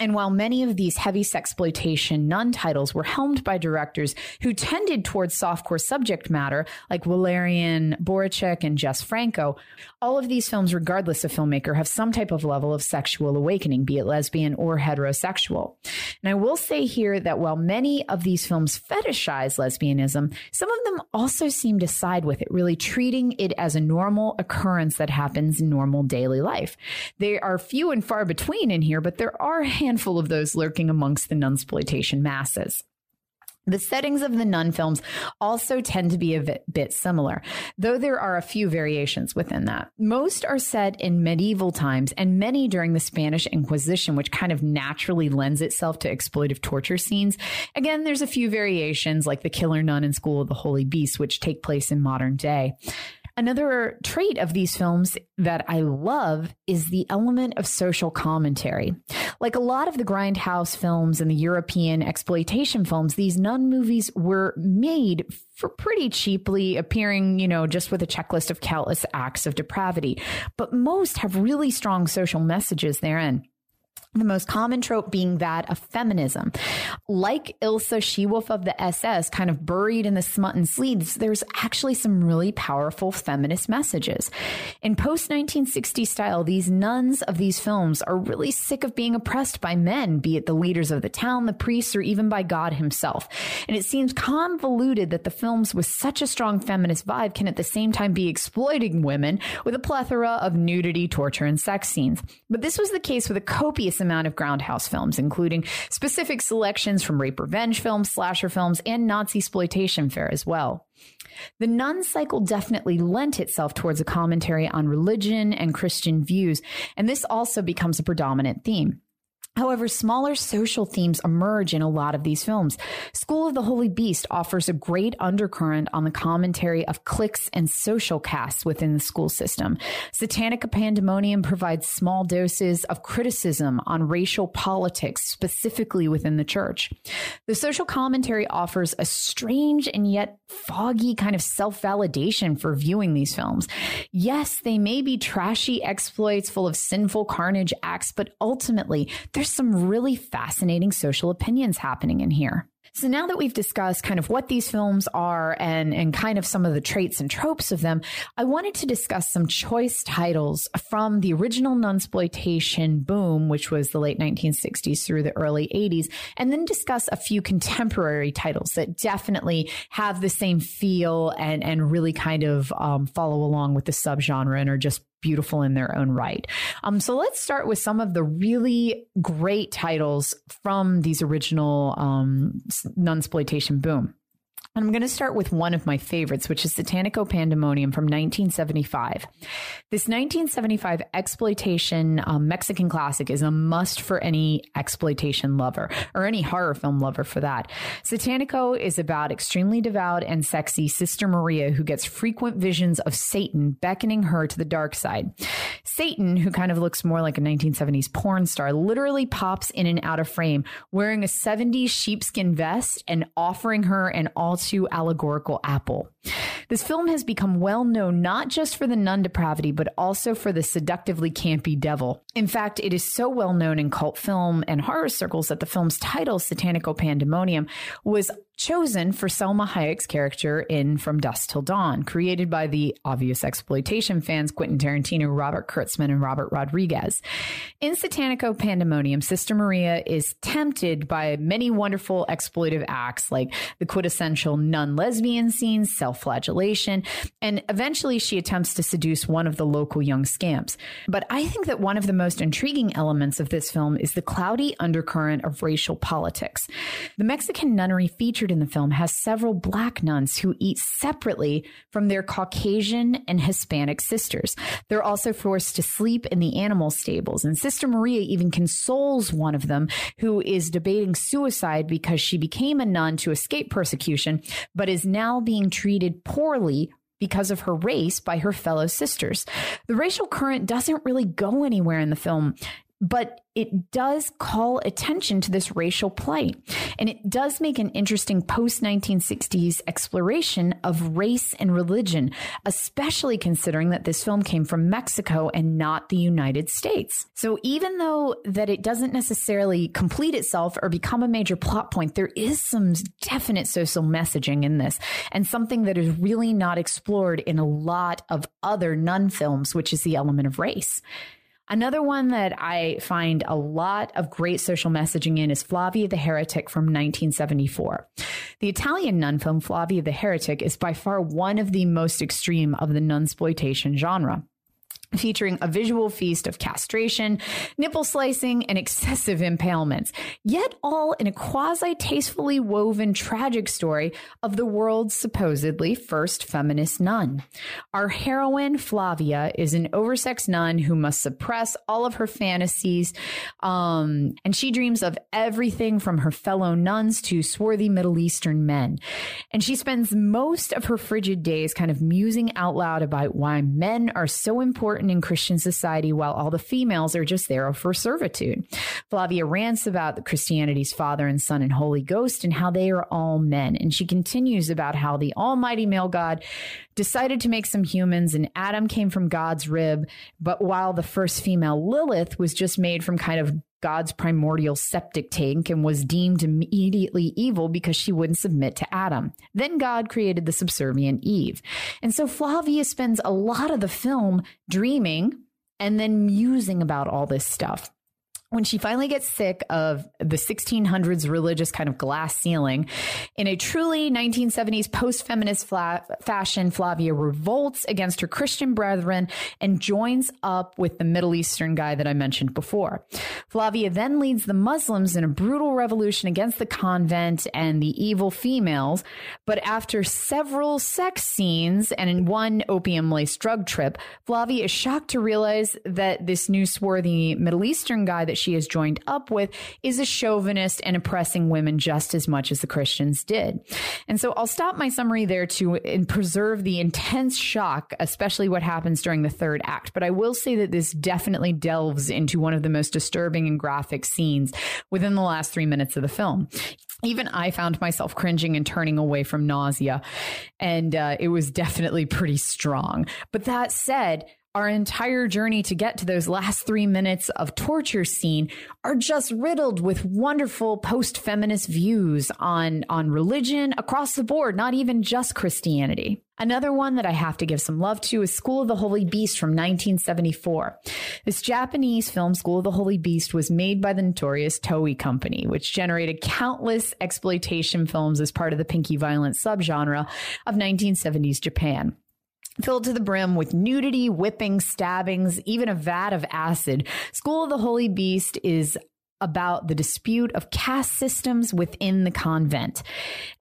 [0.00, 5.04] And while many of these heavy sexploitation nun titles were helmed by directors who tended
[5.04, 9.56] towards softcore subject matter, like Walerian Borowczyk and Jess Franco,
[10.00, 13.84] all of these films, regardless of filmmaker, have some type of level of sexual awakening,
[13.84, 15.74] be it lesbian or heterosexual.
[16.22, 20.84] And I will say here that while many of these films fetishize lesbianism, some of
[20.84, 25.10] them also seem to side with it, really treating it as a normal occurrence that
[25.10, 26.76] happens in normal daily life.
[27.18, 30.90] They are few and far between in here, but there are handful of those lurking
[30.90, 32.84] amongst the nunsploitation masses.
[33.66, 35.02] The settings of the nun films
[35.42, 37.42] also tend to be a bit, bit, similar,
[37.76, 39.90] though there are a few variations within that.
[39.98, 44.62] Most are set in medieval times and many during the Spanish Inquisition, which kind of
[44.62, 47.36] naturally lends itself to exploitive torture scenes.
[47.74, 51.18] Again, there's a few variations like the killer nun in School of the Holy Beast,
[51.18, 52.72] which take place in modern day.
[53.38, 58.96] Another trait of these films that I love is the element of social commentary.
[59.38, 64.10] Like a lot of the grindhouse films and the European exploitation films, these nun movies
[64.16, 65.24] were made
[65.54, 70.20] for pretty cheaply, appearing, you know, just with a checklist of countless acts of depravity.
[70.56, 73.44] But most have really strong social messages therein.
[74.14, 76.50] The most common trope being that of feminism.
[77.08, 81.44] Like Ilse She-Wolf of the SS, kind of buried in the smut and sleeves, there's
[81.56, 84.30] actually some really powerful feminist messages.
[84.80, 89.60] In post 1960 style, these nuns of these films are really sick of being oppressed
[89.60, 92.72] by men, be it the leaders of the town, the priests, or even by God
[92.72, 93.28] himself.
[93.68, 97.56] And it seems convoluted that the films with such a strong feminist vibe can at
[97.56, 102.22] the same time be exploiting women with a plethora of nudity, torture, and sex scenes.
[102.48, 107.02] But this was the case with a copious amount of Grindhouse films, including specific selections
[107.02, 110.86] from rape revenge films, slasher films, and Nazi exploitation fare as well.
[111.58, 116.60] The nun cycle definitely lent itself towards a commentary on religion and Christian views,
[116.96, 119.00] and this also becomes a predominant theme.
[119.56, 122.78] However, smaller social themes emerge in a lot of these films.
[123.12, 127.68] School of the Holy Beast offers a great undercurrent on the commentary of cliques and
[127.68, 129.76] social castes within the school system.
[130.12, 136.92] Satanico Pandemonium provides small doses of criticism on racial politics, specifically within the church.
[137.46, 143.12] The social commentary offers a strange and yet foggy kind of self validation for viewing
[143.12, 143.66] these films.
[144.12, 149.86] Yes, they may be trashy exploits full of sinful carnage acts, but ultimately, there's some
[149.86, 152.68] really fascinating social opinions happening in here.
[152.92, 156.44] So now that we've discussed kind of what these films are and, and kind of
[156.44, 158.00] some of the traits and tropes of them,
[158.36, 164.00] I wanted to discuss some choice titles from the original nunsploitation boom, which was the
[164.00, 169.70] late 1960s through the early 80s, and then discuss a few contemporary titles that definitely
[169.90, 174.60] have the same feel and, and really kind of um, follow along with the subgenre
[174.60, 176.46] and are just beautiful in their own right.
[176.82, 182.62] Um, so let's start with some of the really great titles from these original um,
[182.98, 184.14] nunsploitation boom.
[184.78, 189.26] I'm going to start with one of my favorites, which is Satanico Pandemonium from 1975.
[189.90, 196.42] This 1975 exploitation um, Mexican classic is a must for any exploitation lover or any
[196.42, 197.72] horror film lover for that.
[198.04, 203.72] Satanico is about extremely devout and sexy Sister Maria who gets frequent visions of Satan
[203.72, 205.32] beckoning her to the dark side.
[205.82, 209.98] Satan, who kind of looks more like a 1970s porn star, literally pops in and
[210.04, 210.62] out of frame
[210.92, 216.08] wearing a 70s sheepskin vest and offering her an all to allegorical apple.
[216.68, 220.52] This film has become well known not just for the nun depravity, but also for
[220.52, 222.22] the seductively campy devil.
[222.34, 225.66] In fact, it is so well known in cult film and horror circles that the
[225.66, 227.68] film's title, Satanico Pandemonium,
[228.04, 233.44] was chosen for Salma Hayek's character in From Dusk Till Dawn, created by the obvious
[233.44, 237.22] exploitation fans Quentin Tarantino, Robert Kurtzman, and Robert Rodriguez.
[237.80, 244.56] In Satanico Pandemonium, Sister Maria is tempted by many wonderful exploitive acts like the quintessential
[244.56, 247.04] nun lesbian scenes, self flagellation,
[247.40, 250.76] and eventually she attempts to seduce one of the local young scamps.
[251.06, 254.22] But I think that one of the most intriguing elements of this film is the
[254.22, 256.66] cloudy undercurrent of racial politics.
[257.18, 261.64] The Mexican nunnery featured featured in the film has several black nuns who eat separately
[261.92, 264.56] from their Caucasian and Hispanic sisters.
[264.88, 269.54] They're also forced to sleep in the animal stables, and Sister Maria even consoles one
[269.54, 274.42] of them who is debating suicide because she became a nun to escape persecution,
[274.74, 279.44] but is now being treated poorly because of her race by her fellow sisters.
[279.88, 282.54] The racial current doesn't really go anywhere in the film
[283.00, 286.56] but it does call attention to this racial plight.
[286.98, 292.30] And it does make an interesting post 1960s exploration of race and religion,
[292.64, 297.26] especially considering that this film came from Mexico and not the United States.
[297.34, 302.14] So even though that it doesn't necessarily complete itself or become a major plot point,
[302.14, 305.00] there is some definite social messaging in this
[305.32, 309.92] and something that is really not explored in a lot of other nun films, which
[309.92, 311.02] is the element of race.
[311.70, 316.16] Another one that I find a lot of great social messaging in is Flavia the
[316.16, 318.08] Heretic from 1974.
[318.60, 322.74] The Italian nun film Flavia the Heretic is by far one of the most extreme
[322.76, 324.44] of the nunsploitation genre
[325.16, 327.38] featuring a visual feast of castration,
[327.78, 330.12] nipple slicing, and excessive impalements,
[330.44, 337.00] yet all in a quasi tastefully woven tragic story of the world's supposedly first feminist
[337.00, 337.42] nun.
[337.94, 343.14] Our heroine, Flavia, is an oversexed nun who must suppress all of her fantasies,
[343.60, 348.98] um, and she dreams of everything from her fellow nuns to swarthy Middle Eastern men.
[349.52, 353.62] And she spends most of her frigid days kind of musing out loud about why
[353.62, 357.72] men are so important important in Christian society while all the females are just there
[357.72, 358.66] for servitude.
[359.10, 363.04] Flavia rants about the Christianity's Father and Son and Holy Ghost and how they are
[363.04, 363.76] all men.
[363.76, 366.42] And she continues about how the Almighty male God
[366.96, 370.08] decided to make some humans and Adam came from God's rib,
[370.40, 375.30] but while the first female Lilith was just made from kind of God's primordial septic
[375.30, 379.32] tank and was deemed immediately evil because she wouldn't submit to Adam.
[379.54, 381.62] Then God created the subservient Eve.
[382.02, 385.34] And so Flavia spends a lot of the film dreaming
[385.78, 387.90] and then musing about all this stuff
[388.50, 392.88] when she finally gets sick of the 1600s religious kind of glass ceiling,
[393.36, 399.28] in a truly 1970s post feminist fla- fashion, Flavia revolts against her Christian brethren
[399.60, 403.04] and joins up with the Middle Eastern guy that I mentioned before.
[403.48, 408.30] Flavia then leads the Muslims in a brutal revolution against the convent and the evil
[408.30, 409.04] females.
[409.44, 415.10] But after several sex scenes and in one opium laced drug trip, Flavia is shocked
[415.10, 419.50] to realize that this new swarthy Middle Eastern guy that she has joined up with
[419.82, 423.60] is a chauvinist and oppressing women just as much as the Christians did.
[424.06, 429.02] And so I'll stop my summary there to preserve the intense shock, especially what happens
[429.02, 429.92] during the third act.
[429.92, 433.58] But I will say that this definitely delves into one of the most disturbing and
[433.58, 434.52] graphic scenes
[434.90, 436.48] within the last three minutes of the film
[437.04, 440.02] even I found myself cringing and turning away from nausea.
[440.58, 443.06] And uh, it was definitely pretty strong.
[443.30, 444.24] But that said,
[444.54, 448.50] our entire journey to get to those last three minutes of torture scene
[448.82, 455.02] are just riddled with wonderful post-feminist views on, on religion across the board, not even
[455.02, 456.24] just Christianity.
[456.40, 459.04] Another one that I have to give some love to is School of the Holy
[459.04, 460.78] Beast from 1974.
[461.24, 465.46] This Japanese film, School of the Holy Beast, was made by the notorious Toei Company,
[465.46, 470.06] which generated countless exploitation films as part of the pinky violence subgenre
[470.46, 471.96] of 1970s Japan
[472.62, 476.86] filled to the brim with nudity, whipping, stabbings, even a vat of acid.
[477.12, 478.78] School of the Holy Beast is
[479.20, 482.82] about the dispute of caste systems within the convent.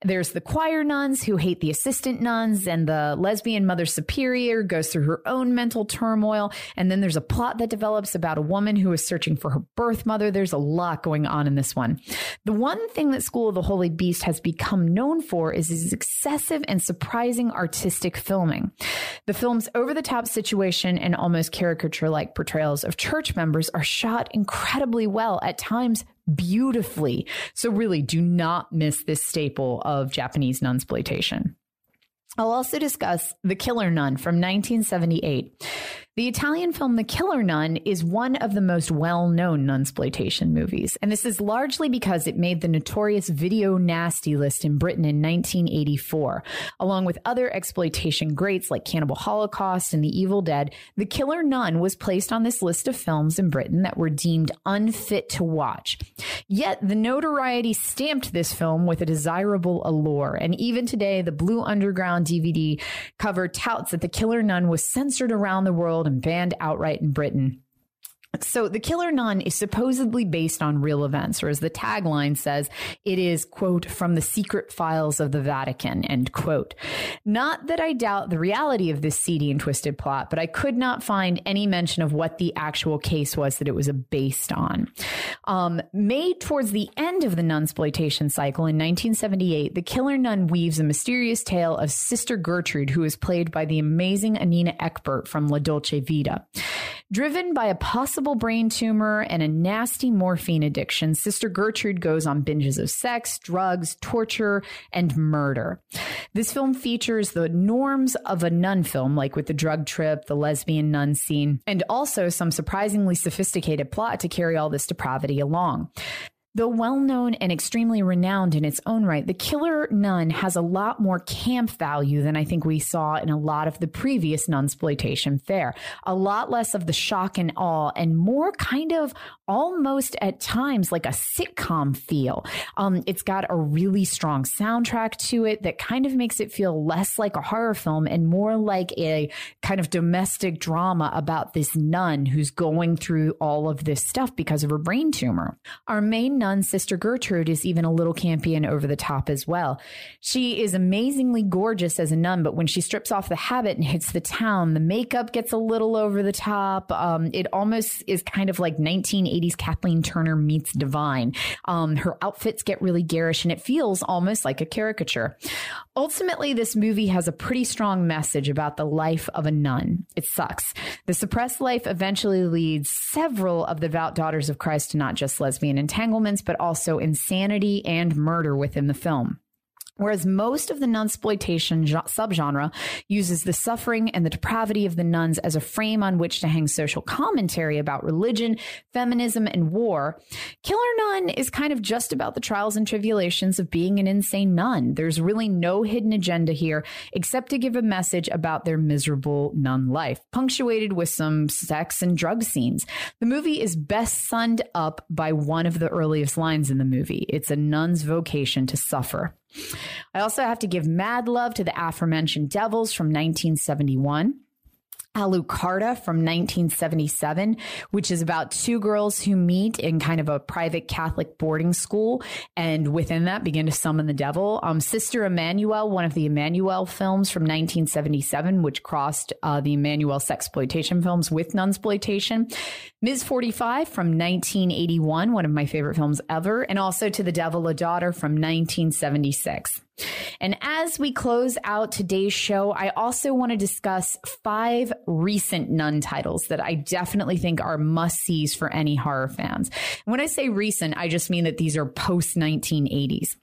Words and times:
There's 0.03 0.31
the 0.31 0.41
choir 0.41 0.83
nuns 0.83 1.23
who 1.23 1.37
hate 1.37 1.61
the 1.61 1.69
assistant 1.69 2.21
nuns, 2.21 2.67
and 2.67 2.87
the 2.87 3.15
lesbian 3.17 3.65
mother 3.65 3.85
superior 3.85 4.63
goes 4.63 4.89
through 4.89 5.03
her 5.03 5.21
own 5.27 5.53
mental 5.53 5.85
turmoil. 5.85 6.51
And 6.75 6.89
then 6.89 7.01
there's 7.01 7.15
a 7.15 7.21
plot 7.21 7.59
that 7.59 7.69
develops 7.69 8.15
about 8.15 8.37
a 8.37 8.41
woman 8.41 8.75
who 8.75 8.91
is 8.91 9.05
searching 9.05 9.35
for 9.35 9.51
her 9.51 9.59
birth 9.75 10.05
mother. 10.05 10.31
There's 10.31 10.53
a 10.53 10.57
lot 10.57 11.03
going 11.03 11.25
on 11.27 11.45
in 11.45 11.55
this 11.55 11.75
one. 11.75 11.99
The 12.45 12.53
one 12.53 12.89
thing 12.89 13.11
that 13.11 13.23
School 13.23 13.49
of 13.49 13.55
the 13.55 13.61
Holy 13.61 13.89
Beast 13.89 14.23
has 14.23 14.39
become 14.39 14.87
known 14.87 15.21
for 15.21 15.53
is 15.53 15.69
its 15.69 15.93
excessive 15.93 16.63
and 16.67 16.81
surprising 16.81 17.51
artistic 17.51 18.17
filming. 18.17 18.71
The 19.27 19.33
film's 19.33 19.69
over 19.75 19.93
the 19.93 20.01
top 20.01 20.27
situation 20.27 20.97
and 20.97 21.15
almost 21.15 21.51
caricature 21.51 22.09
like 22.09 22.35
portrayals 22.35 22.83
of 22.83 22.97
church 22.97 23.35
members 23.35 23.69
are 23.69 23.83
shot 23.83 24.29
incredibly 24.33 25.05
well 25.05 25.39
at 25.43 25.57
times 25.57 25.66
beautifully. 26.33 27.27
So 27.53 27.69
really 27.69 28.01
do 28.01 28.21
not 28.21 28.71
miss 28.71 29.03
this 29.03 29.23
staple 29.23 29.81
of 29.85 30.11
Japanese 30.11 30.61
nunsploitation. 30.61 31.55
I'll 32.37 32.51
also 32.51 32.77
discuss 32.77 33.33
The 33.43 33.55
Killer 33.55 33.89
Nun 33.89 34.17
from 34.17 34.35
1978. 34.35 35.65
The 36.17 36.27
Italian 36.27 36.73
film 36.73 36.95
The 36.95 37.03
Killer 37.03 37.43
Nun 37.43 37.75
is 37.77 38.03
one 38.03 38.37
of 38.37 38.55
the 38.55 38.59
most 38.59 38.89
well-known 38.89 39.67
nunsploitation 39.67 40.49
movies, 40.49 40.97
and 40.99 41.11
this 41.11 41.25
is 41.25 41.39
largely 41.39 41.89
because 41.89 42.25
it 42.25 42.35
made 42.35 42.59
the 42.59 42.67
notorious 42.67 43.29
video 43.29 43.77
nasty 43.77 44.35
list 44.35 44.65
in 44.65 44.79
Britain 44.79 45.05
in 45.05 45.21
1984. 45.21 46.43
Along 46.79 47.05
with 47.05 47.19
other 47.23 47.53
exploitation 47.53 48.33
greats 48.33 48.71
like 48.71 48.83
Cannibal 48.83 49.15
Holocaust 49.15 49.93
and 49.93 50.03
The 50.03 50.19
Evil 50.19 50.41
Dead, 50.41 50.73
The 50.95 51.05
Killer 51.05 51.43
Nun 51.43 51.79
was 51.79 51.95
placed 51.95 52.33
on 52.33 52.41
this 52.41 52.63
list 52.63 52.87
of 52.87 52.97
films 52.97 53.37
in 53.37 53.51
Britain 53.51 53.83
that 53.83 53.95
were 53.95 54.09
deemed 54.09 54.51
unfit 54.65 55.29
to 55.29 55.43
watch. 55.43 55.99
Yet 56.47 56.79
the 56.81 56.95
notoriety 56.95 57.73
stamped 57.73 58.33
this 58.33 58.51
film 58.51 58.87
with 58.87 59.01
a 59.01 59.05
desirable 59.05 59.85
allure, 59.85 60.35
and 60.41 60.59
even 60.59 60.87
today 60.87 61.21
the 61.21 61.31
Blue 61.31 61.61
Underground 61.61 62.25
DVD 62.25 62.81
cover 63.19 63.47
touts 63.47 63.91
that 63.91 64.01
The 64.01 64.07
Killer 64.07 64.41
Nun 64.41 64.67
was 64.67 64.83
censored 64.83 65.31
around 65.31 65.65
the 65.65 65.73
world 65.73 66.06
and 66.07 66.21
banned 66.21 66.55
outright 66.59 67.01
in 67.01 67.11
Britain. 67.11 67.61
So 68.41 68.67
the 68.67 68.79
killer 68.79 69.11
nun 69.11 69.41
is 69.41 69.55
supposedly 69.55 70.25
based 70.25 70.61
on 70.61 70.81
real 70.81 71.05
events, 71.05 71.41
or 71.41 71.49
as 71.49 71.59
the 71.59 71.69
tagline 71.69 72.37
says, 72.37 72.69
it 73.05 73.19
is, 73.19 73.45
quote, 73.45 73.89
from 73.89 74.15
the 74.15 74.21
secret 74.21 74.71
files 74.71 75.19
of 75.19 75.31
the 75.31 75.41
Vatican, 75.41 76.05
end 76.05 76.33
quote. 76.33 76.75
Not 77.25 77.67
that 77.67 77.79
I 77.79 77.93
doubt 77.93 78.29
the 78.29 78.39
reality 78.39 78.91
of 78.91 79.01
this 79.01 79.17
seedy 79.17 79.49
and 79.49 79.59
twisted 79.59 79.97
plot, 79.97 80.29
but 80.29 80.39
I 80.39 80.45
could 80.45 80.77
not 80.77 81.03
find 81.03 81.41
any 81.45 81.67
mention 81.67 82.03
of 82.03 82.13
what 82.13 82.37
the 82.37 82.53
actual 82.55 82.99
case 82.99 83.35
was 83.35 83.57
that 83.57 83.67
it 83.67 83.75
was 83.75 83.89
based 83.89 84.51
on. 84.51 84.87
Um, 85.45 85.81
made 85.93 86.39
towards 86.39 86.71
the 86.71 86.89
end 86.97 87.23
of 87.23 87.35
the 87.35 87.41
nunsploitation 87.41 88.31
cycle 88.31 88.65
in 88.65 88.75
1978, 88.75 89.73
the 89.73 89.81
killer 89.81 90.17
nun 90.17 90.47
weaves 90.47 90.79
a 90.79 90.83
mysterious 90.83 91.43
tale 91.43 91.77
of 91.77 91.91
Sister 91.91 92.37
Gertrude, 92.37 92.89
who 92.89 93.03
is 93.03 93.15
played 93.15 93.51
by 93.51 93.65
the 93.65 93.79
amazing 93.79 94.37
Anita 94.37 94.75
Ekberg 94.79 95.27
from 95.27 95.47
La 95.47 95.59
Dolce 95.59 96.01
Vita. 96.01 96.45
Driven 97.09 97.53
by 97.53 97.67
a 97.67 97.75
possible 97.75 98.35
brain 98.35 98.67
tumor 98.67 99.21
and 99.29 99.41
a 99.41 99.47
nasty 99.47 100.11
morphine 100.11 100.61
addiction, 100.61 101.15
Sister 101.15 101.47
Gertrude 101.47 102.01
goes 102.01 102.27
on 102.27 102.43
binges 102.43 102.77
of 102.77 102.89
sex, 102.89 103.39
drugs, 103.39 103.95
torture, 104.01 104.61
and 104.91 105.15
murder. 105.15 105.81
This 106.33 106.51
film 106.51 106.73
features 106.73 107.31
the 107.31 107.47
norms 107.47 108.15
of 108.25 108.43
a 108.43 108.49
nun 108.49 108.83
film, 108.83 109.15
like 109.15 109.37
with 109.37 109.45
the 109.45 109.53
drug 109.53 109.85
trip, 109.85 110.25
the 110.25 110.35
lesbian 110.35 110.91
nun 110.91 111.15
scene, 111.15 111.61
and 111.65 111.81
also 111.87 112.27
some 112.27 112.51
surprisingly 112.51 113.15
sophisticated 113.15 113.89
plot 113.89 114.19
to 114.19 114.27
carry 114.27 114.57
all 114.57 114.69
this 114.69 114.85
depravity 114.85 115.39
along. 115.39 115.89
Though 116.57 116.69
well 116.69 116.99
known 116.99 117.35
and 117.35 117.51
extremely 117.51 118.01
renowned 118.01 118.55
in 118.55 118.65
its 118.65 118.81
own 118.87 119.05
right, 119.05 119.27
The 119.27 119.35
Killer 119.35 119.87
Nun 119.91 120.31
has 120.31 120.55
a 120.55 120.61
lot 120.61 120.99
more 120.99 121.19
camp 121.19 121.69
value 121.69 122.23
than 122.23 122.35
I 122.35 122.45
think 122.45 122.65
we 122.65 122.79
saw 122.79 123.17
in 123.17 123.29
a 123.29 123.37
lot 123.37 123.67
of 123.67 123.77
the 123.77 123.85
previous 123.85 124.47
nunsploitation 124.47 125.39
fare. 125.39 125.75
A 126.07 126.15
lot 126.15 126.49
less 126.49 126.73
of 126.73 126.87
the 126.87 126.93
shock 126.93 127.37
and 127.37 127.53
awe 127.57 127.91
and 127.95 128.17
more 128.17 128.51
kind 128.53 128.91
of 128.91 129.13
almost 129.47 130.15
at 130.19 130.39
times 130.39 130.91
like 130.91 131.05
a 131.05 131.09
sitcom 131.09 131.95
feel. 131.95 132.43
Um, 132.75 133.03
it's 133.05 133.21
got 133.21 133.45
a 133.51 133.55
really 133.55 134.03
strong 134.03 134.43
soundtrack 134.43 135.15
to 135.27 135.45
it 135.45 135.61
that 135.61 135.77
kind 135.77 136.07
of 136.07 136.15
makes 136.15 136.39
it 136.39 136.51
feel 136.51 136.83
less 136.83 137.19
like 137.19 137.35
a 137.35 137.41
horror 137.41 137.75
film 137.75 138.07
and 138.07 138.25
more 138.25 138.57
like 138.57 138.91
a 138.97 139.29
kind 139.61 139.79
of 139.79 139.91
domestic 139.91 140.59
drama 140.59 141.11
about 141.13 141.53
this 141.53 141.75
nun 141.75 142.25
who's 142.25 142.49
going 142.49 142.97
through 142.97 143.35
all 143.39 143.69
of 143.69 143.83
this 143.83 144.03
stuff 144.03 144.35
because 144.35 144.63
of 144.63 144.71
her 144.71 144.79
brain 144.79 145.11
tumor. 145.11 145.59
Our 145.87 146.01
main 146.01 146.39
nun, 146.39 146.46
Sister 146.63 146.97
Gertrude, 146.97 147.49
is 147.49 147.65
even 147.65 147.83
a 147.83 147.91
little 147.91 148.13
campy 148.13 148.55
and 148.55 148.65
over 148.65 148.87
the 148.87 148.95
top 148.95 149.29
as 149.29 149.47
well. 149.47 149.81
She 150.19 150.61
is 150.61 150.73
amazingly 150.73 151.43
gorgeous 151.43 151.99
as 151.99 152.11
a 152.11 152.15
nun, 152.15 152.43
but 152.43 152.55
when 152.55 152.67
she 152.67 152.81
strips 152.81 153.11
off 153.11 153.29
the 153.29 153.35
habit 153.35 153.75
and 153.75 153.83
hits 153.83 154.11
the 154.11 154.21
town, 154.21 154.73
the 154.73 154.79
makeup 154.79 155.33
gets 155.33 155.51
a 155.51 155.57
little 155.57 155.95
over 155.95 156.23
the 156.23 156.31
top. 156.31 156.91
Um, 156.91 157.29
it 157.33 157.47
almost 157.51 158.03
is 158.07 158.23
kind 158.23 158.49
of 158.49 158.59
like 158.59 158.77
1980s 158.77 159.57
Kathleen 159.57 160.03
Turner 160.03 160.35
meets 160.35 160.71
Divine. 160.73 161.33
Um, 161.65 161.95
her 161.97 162.17
outfits 162.23 162.63
get 162.63 162.81
really 162.81 163.03
garish 163.03 163.43
and 163.43 163.51
it 163.51 163.61
feels 163.61 164.03
almost 164.03 164.45
like 164.45 164.61
a 164.61 164.65
caricature. 164.65 165.37
Ultimately, 165.95 166.53
this 166.53 166.75
movie 166.75 167.07
has 167.07 167.27
a 167.27 167.31
pretty 167.31 167.63
strong 167.63 168.05
message 168.05 168.49
about 168.49 168.77
the 168.77 168.85
life 168.85 169.27
of 169.33 169.47
a 169.47 169.51
nun. 169.51 170.05
It 170.15 170.25
sucks. 170.25 170.73
The 171.07 171.13
suppressed 171.13 171.59
life 171.59 171.87
eventually 171.87 172.43
leads 172.43 172.89
several 172.89 173.65
of 173.65 173.79
the 173.79 173.87
devout 173.87 174.15
daughters 174.15 174.49
of 174.49 174.57
Christ 174.57 174.91
to 174.91 174.97
not 174.97 175.15
just 175.15 175.39
lesbian 175.39 175.77
entanglements 175.77 176.36
violence, 176.37 176.41
but 176.41 176.59
also 176.59 176.99
insanity 176.99 177.85
and 177.85 178.15
murder 178.15 178.55
within 178.55 178.87
the 178.87 178.93
film. 178.93 179.39
Whereas 179.97 180.25
most 180.25 180.71
of 180.71 180.79
the 180.79 180.85
nunsploitation 180.85 181.87
subgenre 182.07 182.73
uses 183.07 183.43
the 183.43 183.53
suffering 183.53 184.09
and 184.11 184.25
the 184.25 184.29
depravity 184.29 184.85
of 184.85 184.95
the 184.95 185.03
nuns 185.03 185.37
as 185.39 185.55
a 185.55 185.61
frame 185.61 186.03
on 186.03 186.17
which 186.17 186.39
to 186.41 186.47
hang 186.47 186.67
social 186.67 187.01
commentary 187.01 187.77
about 187.77 188.03
religion, 188.03 188.57
feminism, 188.93 189.47
and 189.47 189.71
war, 189.71 190.19
Killer 190.63 190.81
Nun 190.97 191.29
is 191.29 191.49
kind 191.49 191.73
of 191.73 191.81
just 191.81 192.13
about 192.13 192.35
the 192.35 192.41
trials 192.41 192.75
and 192.75 192.87
tribulations 192.87 193.59
of 193.59 193.69
being 193.69 193.99
an 193.99 194.07
insane 194.07 194.55
nun. 194.55 194.93
There's 194.93 195.21
really 195.21 195.49
no 195.49 195.83
hidden 195.83 196.13
agenda 196.13 196.53
here 196.53 196.85
except 197.13 197.49
to 197.49 197.57
give 197.57 197.75
a 197.75 197.81
message 197.81 198.27
about 198.29 198.65
their 198.65 198.77
miserable 198.77 199.51
nun 199.55 199.89
life, 199.89 200.19
punctuated 200.31 200.93
with 200.93 201.09
some 201.09 201.49
sex 201.49 202.01
and 202.01 202.17
drug 202.17 202.43
scenes. 202.43 202.85
The 203.19 203.25
movie 203.25 203.61
is 203.61 203.75
best 203.75 204.27
summed 204.27 204.61
up 204.75 205.05
by 205.09 205.31
one 205.31 205.65
of 205.65 205.79
the 205.79 205.89
earliest 205.89 206.37
lines 206.37 206.69
in 206.69 206.77
the 206.77 206.85
movie. 206.85 207.25
It's 207.29 207.51
a 207.51 207.55
nun's 207.55 208.03
vocation 208.03 208.67
to 208.67 208.77
suffer. 208.77 209.35
I 210.13 210.21
also 210.21 210.41
have 210.41 210.59
to 210.59 210.67
give 210.67 210.87
mad 210.87 211.27
love 211.27 211.53
to 211.55 211.63
the 211.63 211.73
aforementioned 211.75 212.49
Devils 212.49 212.93
from 212.93 213.07
1971. 213.07 214.39
Alucarda 215.17 215.97
from 215.97 216.17
1977, 216.17 217.57
which 217.89 218.11
is 218.11 218.21
about 218.21 218.51
two 218.51 218.79
girls 218.79 219.19
who 219.19 219.35
meet 219.35 219.79
in 219.79 219.99
kind 219.99 220.19
of 220.19 220.29
a 220.29 220.39
private 220.39 220.87
Catholic 220.87 221.39
boarding 221.39 221.73
school 221.73 222.21
and 222.55 222.89
within 222.89 223.25
that 223.25 223.43
begin 223.43 223.65
to 223.65 223.71
summon 223.71 224.05
the 224.05 224.13
devil. 224.13 224.59
Um, 224.61 224.79
Sister 224.79 225.25
Emmanuel, 225.25 225.89
one 225.89 226.05
of 226.05 226.13
the 226.13 226.27
Emmanuel 226.27 226.85
films 226.85 227.31
from 227.31 227.43
1977, 227.43 228.61
which 228.61 228.83
crossed 228.83 229.33
uh, 229.41 229.59
the 229.59 229.73
Emmanuel 229.73 230.19
sexploitation 230.19 231.01
films 231.01 231.31
with 231.31 231.53
nunsploitation. 231.53 232.55
Ms. 233.01 233.23
45 233.23 233.87
from 233.87 234.17
1981, 234.17 235.31
one 235.31 235.45
of 235.45 235.51
my 235.51 235.65
favorite 235.65 235.95
films 235.95 236.21
ever, 236.29 236.61
and 236.61 236.77
also 236.77 237.09
To 237.09 237.23
the 237.23 237.31
Devil 237.31 237.67
a 237.67 237.73
Daughter 237.73 238.13
from 238.13 238.33
1976. 238.33 239.81
And 240.39 240.57
as 240.61 240.99
we 240.99 241.11
close 241.11 241.57
out 241.63 241.91
today's 241.91 242.33
show, 242.33 242.71
I 242.71 242.89
also 242.89 243.33
want 243.33 243.51
to 243.51 243.57
discuss 243.57 244.17
five 244.43 244.93
recent 245.05 245.69
nun 245.69 246.01
titles 246.01 246.47
that 246.47 246.63
I 246.63 246.75
definitely 246.75 247.37
think 247.37 247.61
are 247.61 247.77
must 247.77 248.17
sees 248.17 248.53
for 248.53 248.71
any 248.71 248.95
horror 248.95 249.29
fans. 249.29 249.71
when 250.05 250.19
I 250.19 250.27
say 250.27 250.49
recent, 250.49 250.97
I 250.97 251.07
just 251.07 251.29
mean 251.29 251.45
that 251.45 251.57
these 251.57 251.77
are 251.77 251.85
post 251.85 252.35
1980s. 252.35 253.35